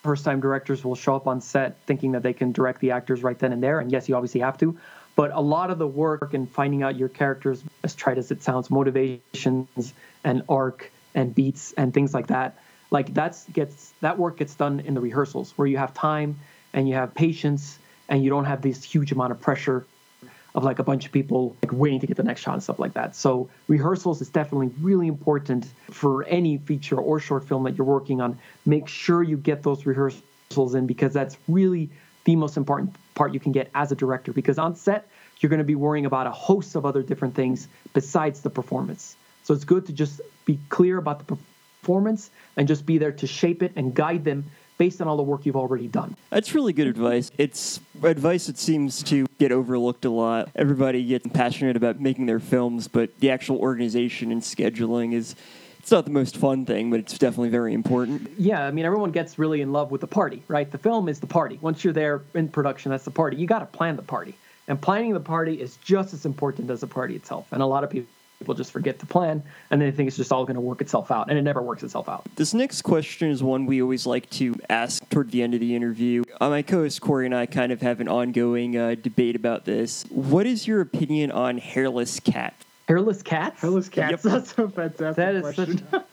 first 0.01 0.25
time 0.25 0.41
directors 0.41 0.83
will 0.83 0.95
show 0.95 1.15
up 1.15 1.27
on 1.27 1.39
set 1.39 1.77
thinking 1.85 2.11
that 2.11 2.23
they 2.23 2.33
can 2.33 2.51
direct 2.51 2.79
the 2.81 2.91
actors 2.91 3.23
right 3.23 3.39
then 3.39 3.53
and 3.53 3.63
there 3.63 3.79
and 3.79 3.89
yes 3.89 4.09
you 4.09 4.15
obviously 4.15 4.41
have 4.41 4.57
to 4.57 4.77
but 5.15 5.31
a 5.31 5.41
lot 5.41 5.69
of 5.69 5.77
the 5.77 5.87
work 5.87 6.33
in 6.33 6.47
finding 6.47 6.83
out 6.83 6.97
your 6.97 7.09
characters 7.09 7.63
as 7.83 7.95
trite 7.95 8.17
as 8.17 8.31
it 8.31 8.41
sounds 8.41 8.69
motivations 8.69 9.93
and 10.23 10.43
arc 10.49 10.91
and 11.15 11.35
beats 11.35 11.73
and 11.73 11.93
things 11.93 12.13
like 12.13 12.27
that 12.27 12.57
like 12.91 13.13
that's 13.13 13.45
gets 13.49 13.93
that 14.01 14.17
work 14.17 14.37
gets 14.37 14.55
done 14.55 14.79
in 14.79 14.93
the 14.93 15.01
rehearsals 15.01 15.51
where 15.55 15.67
you 15.67 15.77
have 15.77 15.93
time 15.93 16.39
and 16.73 16.87
you 16.87 16.95
have 16.95 17.13
patience 17.13 17.79
and 18.07 18.23
you 18.23 18.29
don't 18.29 18.45
have 18.45 18.61
this 18.61 18.83
huge 18.83 19.11
amount 19.11 19.31
of 19.31 19.41
pressure 19.41 19.85
of 20.55 20.63
like 20.63 20.79
a 20.79 20.83
bunch 20.83 21.05
of 21.05 21.11
people 21.11 21.55
like 21.63 21.71
waiting 21.73 21.99
to 21.99 22.07
get 22.07 22.17
the 22.17 22.23
next 22.23 22.41
shot 22.41 22.53
and 22.53 22.61
stuff 22.61 22.77
like 22.77 22.93
that. 22.93 23.15
So 23.15 23.49
rehearsals 23.67 24.21
is 24.21 24.29
definitely 24.29 24.71
really 24.81 25.07
important 25.07 25.65
for 25.89 26.23
any 26.25 26.59
feature 26.59 26.97
or 26.97 27.19
short 27.19 27.47
film 27.47 27.63
that 27.63 27.75
you're 27.75 27.87
working 27.87 28.21
on. 28.21 28.37
Make 28.65 28.87
sure 28.87 29.23
you 29.23 29.37
get 29.37 29.63
those 29.63 29.85
rehearsals 29.85 30.75
in 30.75 30.85
because 30.85 31.13
that's 31.13 31.37
really 31.47 31.89
the 32.25 32.35
most 32.35 32.57
important 32.57 32.95
part 33.15 33.33
you 33.33 33.39
can 33.39 33.51
get 33.51 33.69
as 33.75 33.91
a 33.91 33.95
director 33.95 34.33
because 34.33 34.57
on 34.57 34.75
set 34.75 35.07
you're 35.39 35.49
going 35.49 35.59
to 35.59 35.65
be 35.65 35.75
worrying 35.75 36.05
about 36.05 36.25
a 36.25 36.31
host 36.31 36.75
of 36.75 36.85
other 36.85 37.03
different 37.03 37.35
things 37.35 37.67
besides 37.93 38.41
the 38.41 38.49
performance. 38.49 39.15
So 39.43 39.53
it's 39.53 39.65
good 39.65 39.85
to 39.87 39.93
just 39.93 40.21
be 40.45 40.57
clear 40.69 40.97
about 40.97 41.27
the 41.27 41.37
performance 41.81 42.29
and 42.55 42.67
just 42.67 42.85
be 42.85 42.97
there 42.97 43.11
to 43.11 43.27
shape 43.27 43.61
it 43.61 43.73
and 43.75 43.93
guide 43.93 44.23
them 44.23 44.45
based 44.77 45.01
on 45.01 45.07
all 45.07 45.17
the 45.17 45.23
work 45.23 45.45
you've 45.45 45.55
already 45.55 45.87
done. 45.87 46.15
That's 46.29 46.55
really 46.55 46.73
good 46.73 46.87
advice. 46.87 47.29
It's 47.37 47.79
advice 48.01 48.47
that 48.47 48.57
seems 48.57 49.03
to 49.03 49.27
get 49.37 49.51
overlooked 49.51 50.05
a 50.05 50.09
lot. 50.09 50.49
Everybody 50.55 51.03
gets 51.05 51.27
passionate 51.27 51.75
about 51.75 51.99
making 51.99 52.25
their 52.25 52.39
films, 52.39 52.87
but 52.87 53.19
the 53.19 53.29
actual 53.29 53.57
organization 53.57 54.31
and 54.31 54.41
scheduling 54.41 55.13
is 55.13 55.35
it's 55.83 55.91
not 55.91 56.05
the 56.05 56.11
most 56.11 56.37
fun 56.37 56.65
thing, 56.65 56.89
but 56.89 57.01
it's 57.01 57.17
definitely 57.17 57.49
very 57.49 57.73
important. 57.73 58.31
Yeah, 58.37 58.65
I 58.65 58.71
mean, 58.71 58.85
everyone 58.85 59.11
gets 59.11 59.37
really 59.37 59.59
in 59.59 59.73
love 59.73 59.91
with 59.91 59.99
the 59.99 60.07
party, 60.07 60.41
right? 60.47 60.71
The 60.71 60.77
film 60.77 61.09
is 61.09 61.19
the 61.19 61.27
party. 61.27 61.59
Once 61.61 61.83
you're 61.83 61.91
there 61.91 62.21
in 62.35 62.47
production, 62.47 62.91
that's 62.91 63.03
the 63.03 63.11
party. 63.11 63.35
You 63.35 63.47
got 63.47 63.59
to 63.59 63.65
plan 63.65 63.97
the 63.97 64.01
party. 64.01 64.33
And 64.69 64.81
planning 64.81 65.11
the 65.11 65.19
party 65.19 65.59
is 65.59 65.75
just 65.83 66.13
as 66.13 66.25
important 66.25 66.71
as 66.71 66.79
the 66.79 66.87
party 66.87 67.17
itself. 67.17 67.51
And 67.51 67.61
a 67.61 67.65
lot 67.65 67.83
of 67.83 67.89
people 67.89 68.07
people 68.39 68.55
just 68.55 68.71
forget 68.71 68.99
to 68.99 69.05
plan 69.05 69.41
and 69.71 69.81
they 69.81 69.89
think 69.89 70.07
it's 70.07 70.17
just 70.17 70.33
all 70.33 70.43
going 70.43 70.55
to 70.55 70.61
work 70.61 70.81
itself 70.81 71.11
out 71.11 71.29
and 71.29 71.39
it 71.39 71.43
never 71.43 71.61
works 71.61 71.81
itself 71.81 72.09
out 72.09 72.25
this 72.35 72.53
next 72.53 72.81
question 72.81 73.29
is 73.29 73.41
one 73.41 73.65
we 73.65 73.81
always 73.81 74.05
like 74.05 74.29
to 74.29 74.53
ask 74.69 75.07
toward 75.09 75.31
the 75.31 75.41
end 75.41 75.53
of 75.53 75.61
the 75.61 75.73
interview 75.73 76.21
uh, 76.41 76.49
my 76.49 76.61
co-host 76.61 76.99
corey 76.99 77.25
and 77.25 77.33
i 77.33 77.45
kind 77.45 77.71
of 77.71 77.79
have 77.79 78.01
an 78.01 78.09
ongoing 78.09 78.75
uh, 78.75 78.95
debate 79.01 79.37
about 79.37 79.63
this 79.63 80.03
what 80.09 80.45
is 80.45 80.67
your 80.67 80.81
opinion 80.81 81.31
on 81.31 81.57
hairless 81.57 82.19
cat 82.19 82.53
hairless 82.87 83.21
cats 83.21 83.61
hairless 83.61 83.89
cats 83.89 84.23
yep. 84.23 84.33
that's 84.33 84.51
a 84.57 84.67
fantastic 84.67 85.15
that 85.15 85.35
is 85.35 85.41
question. 85.41 85.87
such 85.89 86.03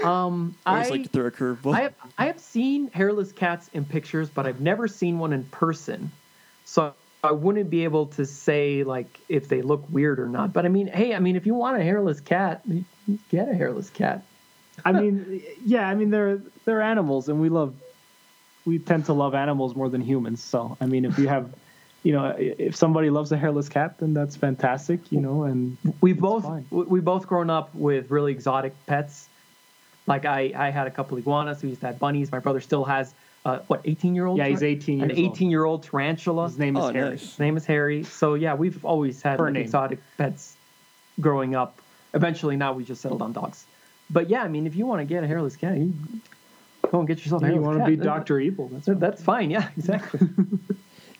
um 0.04 0.54
i 0.66 0.74
always 0.74 0.90
like 0.90 1.02
to 1.02 1.08
throw 1.08 1.26
a 1.26 1.30
curveball 1.30 1.74
I 1.74 1.82
have, 1.82 1.94
I 2.18 2.26
have 2.26 2.40
seen 2.40 2.90
hairless 2.92 3.32
cats 3.32 3.68
in 3.72 3.84
pictures 3.84 4.28
but 4.30 4.46
i've 4.46 4.60
never 4.60 4.86
seen 4.86 5.18
one 5.18 5.32
in 5.32 5.44
person 5.44 6.12
so 6.64 6.94
I 7.22 7.32
wouldn't 7.32 7.68
be 7.68 7.84
able 7.84 8.06
to 8.06 8.24
say 8.24 8.84
like 8.84 9.18
if 9.28 9.48
they 9.48 9.62
look 9.62 9.84
weird 9.90 10.20
or 10.20 10.26
not. 10.26 10.52
But 10.52 10.66
I 10.66 10.68
mean, 10.68 10.86
hey, 10.86 11.14
I 11.14 11.18
mean, 11.18 11.34
if 11.34 11.46
you 11.46 11.54
want 11.54 11.80
a 11.80 11.82
hairless 11.82 12.20
cat, 12.20 12.62
get 13.30 13.48
a 13.48 13.54
hairless 13.54 13.90
cat. 13.90 14.22
I 14.84 14.92
mean, 14.92 15.42
yeah, 15.64 15.88
I 15.88 15.94
mean 15.94 16.10
they're 16.10 16.40
they're 16.64 16.82
animals, 16.82 17.28
and 17.28 17.40
we 17.40 17.48
love 17.48 17.74
we 18.64 18.78
tend 18.78 19.06
to 19.06 19.12
love 19.12 19.34
animals 19.34 19.74
more 19.74 19.88
than 19.88 20.00
humans. 20.00 20.42
So 20.42 20.76
I 20.80 20.86
mean, 20.86 21.04
if 21.04 21.18
you 21.18 21.28
have 21.28 21.52
you 22.02 22.12
know, 22.12 22.34
if 22.38 22.76
somebody 22.76 23.10
loves 23.10 23.32
a 23.32 23.36
hairless 23.36 23.68
cat, 23.68 23.98
then 23.98 24.14
that's 24.14 24.36
fantastic, 24.36 25.10
you 25.10 25.20
know. 25.20 25.44
And 25.44 25.76
we 26.00 26.12
both 26.12 26.44
fine. 26.44 26.66
we 26.70 27.00
both 27.00 27.26
grown 27.26 27.50
up 27.50 27.74
with 27.74 28.10
really 28.10 28.32
exotic 28.32 28.72
pets. 28.86 29.28
Like 30.06 30.24
I, 30.24 30.52
I 30.56 30.70
had 30.70 30.86
a 30.86 30.90
couple 30.90 31.18
iguanas. 31.18 31.62
We 31.62 31.70
used 31.70 31.80
to 31.82 31.88
have 31.88 31.98
bunnies. 31.98 32.32
My 32.32 32.38
brother 32.38 32.60
still 32.60 32.84
has 32.84 33.12
uh, 33.44 33.60
what 33.66 33.80
18 33.84 34.14
year 34.14 34.26
old 34.26 34.38
yeah 34.38 34.46
he's 34.46 34.62
18 34.62 35.00
an 35.00 35.12
18 35.12 35.50
year 35.50 35.64
old 35.64 35.82
tarantula 35.82 36.48
his 36.48 36.58
name 36.58 36.76
is 36.76 36.84
oh, 36.84 36.92
harry 36.92 37.10
nice. 37.10 37.20
his 37.20 37.38
name 37.38 37.56
is 37.56 37.64
harry 37.64 38.02
so 38.04 38.34
yeah 38.34 38.54
we've 38.54 38.84
always 38.84 39.22
had 39.22 39.40
like, 39.40 39.56
exotic 39.56 40.00
pets 40.16 40.56
growing 41.20 41.54
up 41.54 41.80
eventually 42.14 42.56
now 42.56 42.72
we 42.72 42.84
just 42.84 43.00
settled 43.00 43.22
on 43.22 43.32
dogs 43.32 43.64
but 44.10 44.28
yeah 44.28 44.42
i 44.42 44.48
mean 44.48 44.66
if 44.66 44.74
you 44.74 44.86
want 44.86 45.00
to 45.00 45.04
get 45.04 45.24
a 45.24 45.26
hairless 45.26 45.56
cat 45.56 45.76
you 45.76 45.94
go 46.90 46.98
and 46.98 47.08
get 47.08 47.18
yourself 47.20 47.42
a 47.42 47.46
yeah, 47.46 47.52
hairless 47.52 47.72
you 47.72 47.78
want 47.78 47.90
to 47.90 47.96
be 47.96 47.96
dr 47.96 48.38
evil 48.38 48.68
that's 48.68 48.98
that's 48.98 49.22
fine 49.22 49.50
yeah 49.50 49.68
exactly 49.76 50.20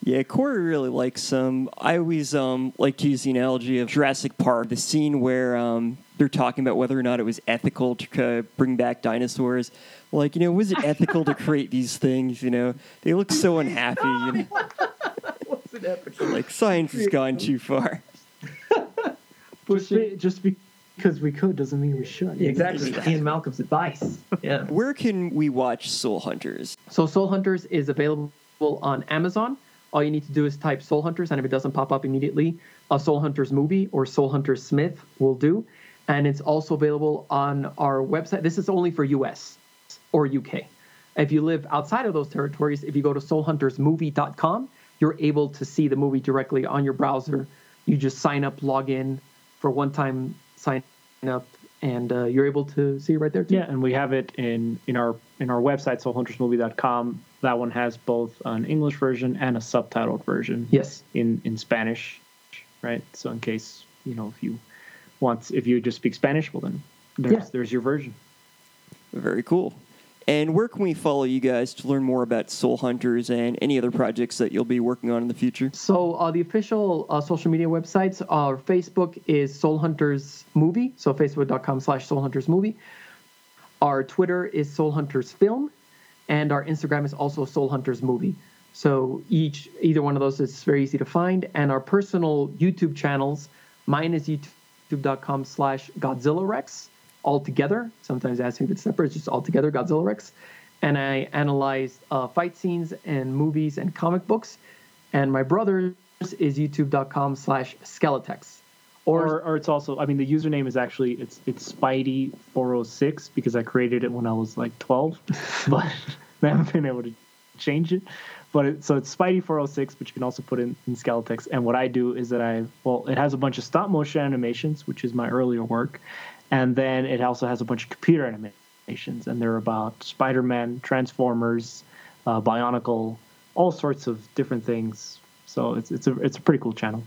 Yeah, 0.09 0.23
Corey 0.23 0.63
really 0.63 0.89
likes 0.89 1.29
them. 1.29 1.69
I 1.77 1.99
always 1.99 2.35
um 2.35 2.73
like 2.79 2.97
to 2.97 3.09
use 3.11 3.25
the 3.25 3.31
analogy 3.31 3.79
of 3.79 3.89
Jurassic 3.89 4.39
Park, 4.39 4.71
the 4.71 4.77
scene 4.77 5.21
where 5.21 5.55
um 5.55 5.99
they're 6.17 6.31
talking 6.31 6.65
about 6.65 6.79
whether 6.79 6.99
or 6.99 7.03
not 7.03 7.21
it 7.21 7.25
was 7.25 7.41
ethical 7.47 7.95
to 7.95 8.39
uh, 8.39 8.43
bring 8.57 8.77
back 8.77 9.03
dinosaurs. 9.03 9.71
Like, 10.11 10.35
you 10.35 10.41
know, 10.41 10.51
was 10.51 10.73
it 10.73 10.83
ethical 10.83 11.27
to 11.27 11.35
create 11.35 11.71
these 11.71 11.99
things? 11.99 12.43
You 12.43 12.51
know, 12.51 12.75
they 13.03 13.13
look 13.13 13.31
so 13.31 13.59
unhappy. 13.59 14.01
You 14.01 14.33
know? 14.33 14.47
was 15.47 15.75
it 15.75 15.85
ethical? 15.85 16.29
Like, 16.29 16.49
science 16.49 16.93
has 16.93 17.07
gone 17.09 17.37
too 17.37 17.59
far. 17.59 18.03
just, 19.69 19.91
be, 19.91 20.17
just 20.17 20.41
because 20.97 21.21
we 21.21 21.33
could 21.33 21.55
doesn't 21.55 21.83
mean 21.83 21.99
we 21.99 22.07
should. 22.07 22.39
Yeah, 22.39 22.49
exactly. 22.49 22.95
Ian 23.13 23.23
Malcolm's 23.23 23.61
advice. 23.61 24.19
Yeah. 24.41 24.65
Where 24.65 24.95
can 24.95 25.35
we 25.35 25.51
watch 25.51 25.91
Soul 25.91 26.19
Hunters? 26.19 26.79
So, 26.89 27.05
Soul 27.05 27.29
Hunters 27.29 27.67
is 27.67 27.91
available 27.91 28.33
on 28.61 29.03
Amazon 29.05 29.59
all 29.93 30.03
you 30.03 30.11
need 30.11 30.27
to 30.27 30.33
do 30.33 30.45
is 30.45 30.57
type 30.57 30.83
Soul 30.83 31.03
Hunters, 31.03 31.31
and 31.31 31.39
if 31.39 31.45
it 31.45 31.49
doesn't 31.49 31.73
pop 31.73 31.93
up 31.93 32.05
immediately, 32.05 32.59
a 32.91 32.99
Soul 32.99 33.21
Hunters 33.21 33.53
movie 33.53 33.89
or 33.93 34.05
Soul 34.05 34.29
Hunters 34.29 34.63
Smith 34.63 35.05
will 35.19 35.35
do. 35.35 35.65
And 36.09 36.27
it's 36.27 36.41
also 36.41 36.75
available 36.75 37.27
on 37.29 37.73
our 37.79 37.99
website. 37.99 38.43
This 38.43 38.59
is 38.59 38.69
only 38.69 38.91
for 38.91 39.05
US 39.05 39.59
or 40.13 40.27
UK. 40.27 40.65
If 41.17 41.33
you 41.33 41.43
live 41.43 41.67
outside 41.71 42.07
of 42.07 42.15
those 42.15 42.29
territories, 42.29 42.85
if 42.85 42.95
you 42.95 43.03
go 43.03 43.13
to 43.13 43.21
soulhuntersmovie.com, 43.21 44.69
you're 45.01 45.17
able 45.19 45.49
to 45.51 45.65
see 45.65 45.89
the 45.89 45.97
movie 45.97 46.21
directly 46.21 46.65
on 46.65 46.85
your 46.85 46.93
browser. 46.93 47.47
You 47.87 47.97
just 47.97 48.19
sign 48.19 48.45
up, 48.45 48.63
log 48.63 48.91
in 48.91 49.21
for 49.59 49.71
one 49.71 49.93
time 49.93 50.35
sign 50.57 50.83
up, 51.27 51.47
and 51.83 52.13
uh, 52.13 52.25
you're 52.25 52.47
able 52.47 52.65
to 52.65 52.99
see 52.99 53.15
it 53.15 53.19
right 53.19 53.33
there 53.33 53.45
too. 53.45 53.55
Yeah, 53.57 53.67
and 53.69 53.83
we 53.83 53.93
have 53.93 54.13
it 54.13 54.33
in 54.37 54.79
in 54.87 54.97
our 54.97 55.17
in 55.39 55.51
our 55.51 55.61
website 55.61 56.03
soulhuntersmovie.com 56.03 57.23
that 57.41 57.59
one 57.59 57.71
has 57.71 57.97
both 57.97 58.41
an 58.45 58.65
English 58.65 58.97
version 58.97 59.37
and 59.37 59.57
a 59.57 59.61
subtitled 59.61 60.25
version. 60.25 60.69
Yes. 60.71 61.03
In 61.15 61.41
in 61.45 61.57
Spanish, 61.57 62.21
right? 62.83 63.03
So 63.13 63.31
in 63.31 63.41
case 63.41 63.85
you 64.05 64.15
know 64.15 64.33
if 64.35 64.43
you 64.43 64.59
want 65.21 65.51
if 65.51 65.67
you 65.67 65.81
just 65.81 65.97
speak 65.97 66.15
Spanish, 66.15 66.53
well 66.53 66.61
then 66.61 66.83
there's 67.17 67.33
yeah. 67.33 67.49
there's 67.53 67.71
your 67.71 67.83
version. 67.83 68.15
Very 69.13 69.43
cool. 69.43 69.75
And 70.29 70.55
where 70.55 70.69
can 70.69 70.83
we 70.83 70.93
follow 70.93 71.25
you 71.25 71.41
guys 71.41 71.73
to 71.73 71.89
learn 71.89 72.05
more 72.05 72.23
about 72.23 72.51
Soul 72.51 72.77
Hunters 72.77 73.31
and 73.31 73.59
any 73.63 73.79
other 73.79 73.91
projects 73.91 74.37
that 74.37 74.53
you'll 74.53 74.67
be 74.67 74.79
working 74.79 75.11
on 75.11 75.23
in 75.23 75.29
the 75.29 75.33
future? 75.33 75.71
So 75.73 76.17
uh, 76.17 76.31
the 76.31 76.43
official 76.43 77.07
uh, 77.09 77.23
social 77.23 77.51
media 77.51 77.67
websites, 77.67 78.21
our 78.29 78.59
Facebook 78.59 79.19
is 79.27 79.59
Soul 79.59 79.79
Hunters 79.79 80.45
Movie, 80.53 80.93
so 80.99 81.15
facebook.com 81.15 81.81
slash 81.81 82.07
Soul 82.07 82.21
Hunters 82.21 82.47
Movie. 82.47 82.77
Our 83.81 84.05
Twitter 84.05 84.45
is 84.45 84.71
Soul 84.71 84.93
Hunters 84.93 85.33
Film, 85.33 85.71
and 86.29 86.53
our 86.53 86.63
Instagram 86.63 87.07
is 87.07 87.15
also 87.15 87.47
Soul 87.47 87.71
Hunters 87.71 88.03
Movie. 88.03 88.35
So 88.75 89.23
each 89.31 89.71
either 89.81 90.03
one 90.03 90.15
of 90.15 90.21
those 90.21 90.41
is 90.41 90.63
very 90.63 90.83
easy 90.83 90.99
to 90.99 91.07
find. 91.07 91.49
And 91.55 91.73
our 91.73 91.81
personal 91.81 92.49
YouTube 92.59 92.95
channels, 92.95 93.49
mine 93.87 94.13
is 94.13 94.29
youtube.com 94.29 95.47
slash 95.47 95.91
Godzilla 95.99 96.47
Rex, 96.47 96.91
all 97.23 97.41
together. 97.41 97.91
Sometimes 98.03 98.41
asking 98.41 98.67
if 98.67 98.71
it's 98.73 98.83
separate, 98.83 99.07
it's 99.07 99.15
just 99.15 99.29
all 99.29 99.43
together, 99.43 99.71
Godzilla 99.71 100.05
Rex. 100.05 100.33
And 100.83 100.97
I 100.97 101.29
analyze 101.33 101.99
uh, 102.11 102.29
fight 102.29 102.57
scenes 102.57 102.95
and 103.05 103.35
movies 103.35 103.79
and 103.79 103.95
comic 103.95 104.27
books. 104.27 104.59
And 105.13 105.33
my 105.33 105.43
brother's 105.43 105.95
is 106.39 106.59
youtube.com 106.59 107.37
slash 107.37 107.77
skeletex. 107.85 108.59
Or, 109.05 109.27
or, 109.27 109.43
or 109.43 109.57
it's 109.57 109.71
also 109.71 109.99
I 109.99 110.05
mean 110.05 110.19
the 110.19 110.31
username 110.31 110.67
is 110.67 110.77
actually 110.77 111.13
it's 111.13 111.41
it's 111.47 111.73
Spidey 111.73 112.37
406 112.53 113.31
because 113.31 113.57
I 113.57 113.63
created 113.63 114.05
it 114.05 114.13
when 114.13 114.27
I 114.27 114.33
was 114.33 114.59
like 114.59 114.79
12, 114.81 115.19
but 115.69 115.87
I 116.43 116.49
haven't 116.49 116.73
been 116.73 116.85
able 116.85 117.03
to 117.03 117.15
change 117.57 117.93
it. 117.93 118.03
But 118.53 118.67
it, 118.67 118.85
so 118.85 118.97
it's 118.97 119.15
Spidey 119.15 119.43
406, 119.43 119.95
but 119.95 120.09
you 120.09 120.15
can 120.15 120.23
also 120.23 120.43
put 120.43 120.59
in, 120.59 120.75
in 120.87 120.95
Skeletex. 120.95 121.49
And 121.51 121.65
what 121.65 121.75
I 121.75 121.87
do 121.87 122.15
is 122.15 122.29
that 122.31 122.41
I 122.41 122.65
well, 122.85 123.07
it 123.09 123.17
has 123.17 123.33
a 123.33 123.39
bunch 123.39 123.57
of 123.57 123.65
stop 123.65 123.89
motion 123.89 124.21
animations, 124.21 124.87
which 124.87 125.05
is 125.05 125.15
my 125.15 125.29
earlier 125.29 125.65
work, 125.65 126.01
and 126.51 126.75
then 126.77 127.05
it 127.07 127.21
also 127.21 127.47
has 127.47 127.61
a 127.61 127.65
bunch 127.65 127.85
of 127.85 127.91
computer 127.91 128.27
animations, 128.27 129.27
and 129.27 129.41
they're 129.41 129.57
about 129.57 130.03
Spider-Man, 130.03 130.81
Transformers, 130.83 131.85
uh, 132.27 132.41
Bionicle, 132.41 133.17
all 133.55 133.73
sorts 133.73 134.07
of 134.07 134.27
different 134.35 134.65
things. 134.65 135.19
So 135.47 135.75
it's 135.75 135.91
it's 135.91 136.07
a 136.07 136.19
it's 136.21 136.37
a 136.37 136.41
pretty 136.41 136.61
cool 136.63 136.73
channel. 136.73 137.03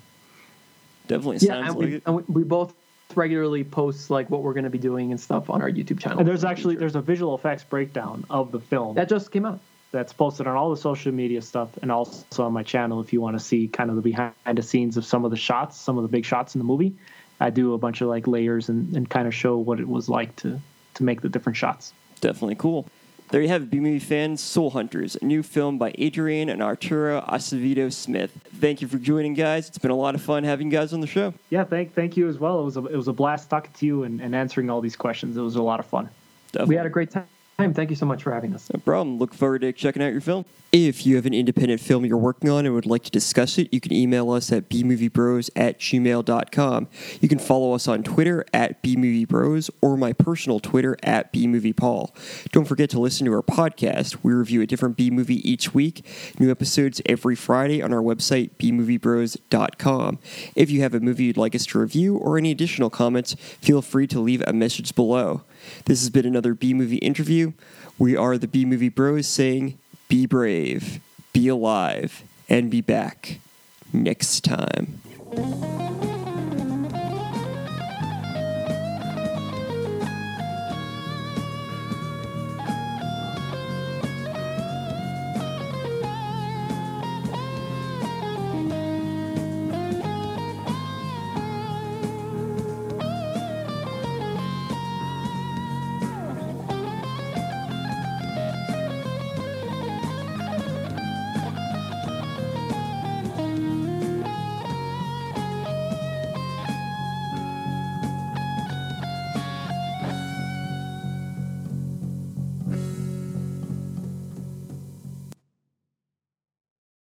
Definitely 1.08 1.38
Yeah, 1.42 1.54
sounds 1.54 1.68
and 1.70 1.76
like 1.78 1.86
we, 1.88 1.96
it. 1.96 2.04
and 2.06 2.16
we, 2.16 2.24
we 2.28 2.44
both 2.44 2.74
regularly 3.16 3.64
post 3.64 4.10
like 4.10 4.30
what 4.30 4.42
we're 4.42 4.54
going 4.54 4.64
to 4.64 4.70
be 4.70 4.78
doing 4.78 5.12
and 5.12 5.20
stuff 5.20 5.50
on 5.50 5.62
our 5.62 5.70
YouTube 5.70 6.00
channel. 6.00 6.20
And 6.20 6.28
there's 6.28 6.44
actually 6.46 6.76
there's 6.76 6.96
a 6.96 7.02
visual 7.02 7.36
effects 7.36 7.64
breakdown 7.64 8.26
of 8.30 8.52
the 8.52 8.60
film 8.60 8.96
that 8.96 9.10
just 9.10 9.32
came 9.32 9.46
out. 9.46 9.60
that's 9.92 10.14
posted 10.14 10.48
on 10.48 10.56
all 10.56 10.70
the 10.70 10.78
social 10.78 11.12
media 11.12 11.42
stuff 11.42 11.70
and 11.82 11.92
also 11.92 12.44
on 12.46 12.54
my 12.54 12.64
channel 12.64 13.02
if 13.02 13.12
you 13.12 13.20
want 13.20 13.38
to 13.38 13.44
see 13.44 13.68
kind 13.68 13.90
of 13.90 13.98
the 13.98 14.02
behind 14.02 14.34
the 14.56 14.62
scenes 14.62 14.96
of 14.96 15.04
some 15.06 15.26
of 15.26 15.32
the 15.32 15.38
shots, 15.38 15.78
some 15.78 15.98
of 15.98 16.04
the 16.04 16.08
big 16.08 16.24
shots 16.26 16.56
in 16.56 16.60
the 16.60 16.66
movie. 16.66 16.96
I 17.42 17.50
do 17.50 17.74
a 17.74 17.78
bunch 17.78 18.02
of 18.02 18.08
like 18.08 18.28
layers 18.28 18.70
and, 18.70 18.96
and 18.96 19.10
kind 19.10 19.28
of 19.28 19.34
show 19.34 19.58
what 19.58 19.80
it 19.80 19.88
was 19.88 20.08
like 20.08 20.36
to 20.38 20.60
to 20.94 21.04
make 21.04 21.22
the 21.22 21.30
different 21.30 21.58
shots. 21.58 21.94
Definitely 22.22 22.56
cool. 22.56 22.88
There 23.32 23.42
you 23.42 23.48
have 23.48 23.64
it, 23.64 23.70
B 23.70 23.80
movie 23.80 24.00
fans. 24.00 24.42
Soul 24.42 24.72
Hunters, 24.72 25.16
a 25.16 25.26
new 25.26 25.42
film 25.42 25.78
by 25.78 25.94
Adrian 25.98 26.50
and 26.50 26.62
Arturo 26.62 27.22
Acevedo 27.22 27.92
Smith. 27.92 28.32
Thank 28.60 28.82
you 28.82 28.90
for 28.90 28.98
joining, 28.98 29.34
guys. 29.34 29.70
It's 29.70 29.78
been 29.78 29.90
a 29.90 29.96
lot 29.96 30.16
of 30.16 30.22
fun 30.22 30.44
having 30.44 30.70
you 30.70 30.78
guys 30.78 30.92
on 30.92 31.00
the 31.00 31.08
show. 31.08 31.34
Yeah, 31.50 31.64
thank 31.64 31.94
thank 31.94 32.16
you 32.16 32.28
as 32.28 32.38
well. 32.38 32.60
It 32.60 32.66
was 32.66 32.78
a, 32.78 32.86
it 32.86 32.96
was 32.96 33.08
a 33.08 33.14
blast 33.14 33.50
talking 33.50 33.72
to 33.74 33.86
you 33.86 34.04
and, 34.04 34.22
and 34.22 34.36
answering 34.36 34.70
all 34.70 34.82
these 34.82 34.96
questions. 34.96 35.36
It 35.36 35.42
was 35.42 35.56
a 35.56 35.64
lot 35.64 35.80
of 35.80 35.86
fun. 35.86 36.10
Definitely. 36.52 36.74
We 36.74 36.76
had 36.76 36.86
a 36.86 36.90
great 36.90 37.12
time. 37.62 37.74
Thank 37.74 37.90
you 37.90 37.96
so 37.96 38.06
much 38.06 38.24
for 38.24 38.32
having 38.32 38.54
us. 38.54 38.70
No 38.74 38.80
problem. 38.80 39.18
Look 39.18 39.34
forward 39.34 39.62
to 39.62 39.72
checking 39.72 40.02
out 40.02 40.12
your 40.12 40.22
film. 40.22 40.46
If 40.72 41.06
you 41.06 41.18
have 41.18 41.26
an 41.26 41.34
independent 41.34 41.82
film 41.82 42.06
you're 42.06 42.18
working 42.18 42.50
on 42.50 42.66
and 42.66 42.74
would 42.74 42.86
like 42.86 43.04
to 43.04 43.12
discuss 43.12 43.58
it, 43.58 43.68
you 43.74 43.82
can 43.82 43.92
email 43.92 44.32
us 44.32 44.54
at 44.54 44.70
bmoviebros 44.70 45.50
at 45.54 45.80
gmail.com. 45.80 46.88
You 47.20 47.28
can 47.28 47.40
follow 47.40 47.74
us 47.74 47.90
on 47.90 48.04
Twitter 48.04 48.46
at 48.54 48.82
bmoviebros 48.82 49.70
or 49.82 49.98
my 49.98 50.14
personal 50.14 50.62
Twitter 50.62 50.96
at 51.04 51.34
bmoviepaul. 51.34 52.12
Don't 52.52 52.66
forget 52.66 52.90
to 52.92 53.02
listen 53.02 53.26
to 53.26 53.34
our 53.34 53.42
podcast. 53.42 54.20
We 54.24 54.32
review 54.32 54.62
a 54.62 54.66
different 54.66 54.96
B 54.96 55.12
movie 55.12 55.48
each 55.50 55.74
week. 55.74 56.06
New 56.40 56.50
episodes 56.50 57.02
every 57.06 57.36
Friday 57.36 57.82
on 57.82 57.94
our 57.94 58.02
website, 58.02 58.52
bmoviebros.com. 58.58 60.20
If 60.56 60.72
you 60.72 60.82
have 60.82 60.94
a 60.94 61.02
movie 61.02 61.26
you'd 61.26 61.38
like 61.38 61.54
us 61.54 61.66
to 61.68 61.80
review 61.80 62.16
or 62.16 62.38
any 62.38 62.52
additional 62.52 62.90
comments, 62.90 63.34
feel 63.34 63.82
free 63.82 64.08
to 64.08 64.22
leave 64.22 64.42
a 64.48 64.54
message 64.54 64.96
below. 64.96 65.44
This 65.86 66.02
has 66.02 66.10
been 66.10 66.26
another 66.26 66.54
B 66.54 66.74
movie 66.74 66.98
interview. 66.98 67.54
We 67.98 68.16
are 68.16 68.38
the 68.38 68.48
B 68.48 68.66
movie 68.66 68.90
bros 68.90 69.28
saying, 69.28 69.78
be 70.08 70.26
brave, 70.26 71.00
be 71.34 71.48
alive, 71.48 72.24
and 72.50 72.70
be 72.70 72.82
back 72.82 73.40
next 73.94 74.44
time. 74.44 75.02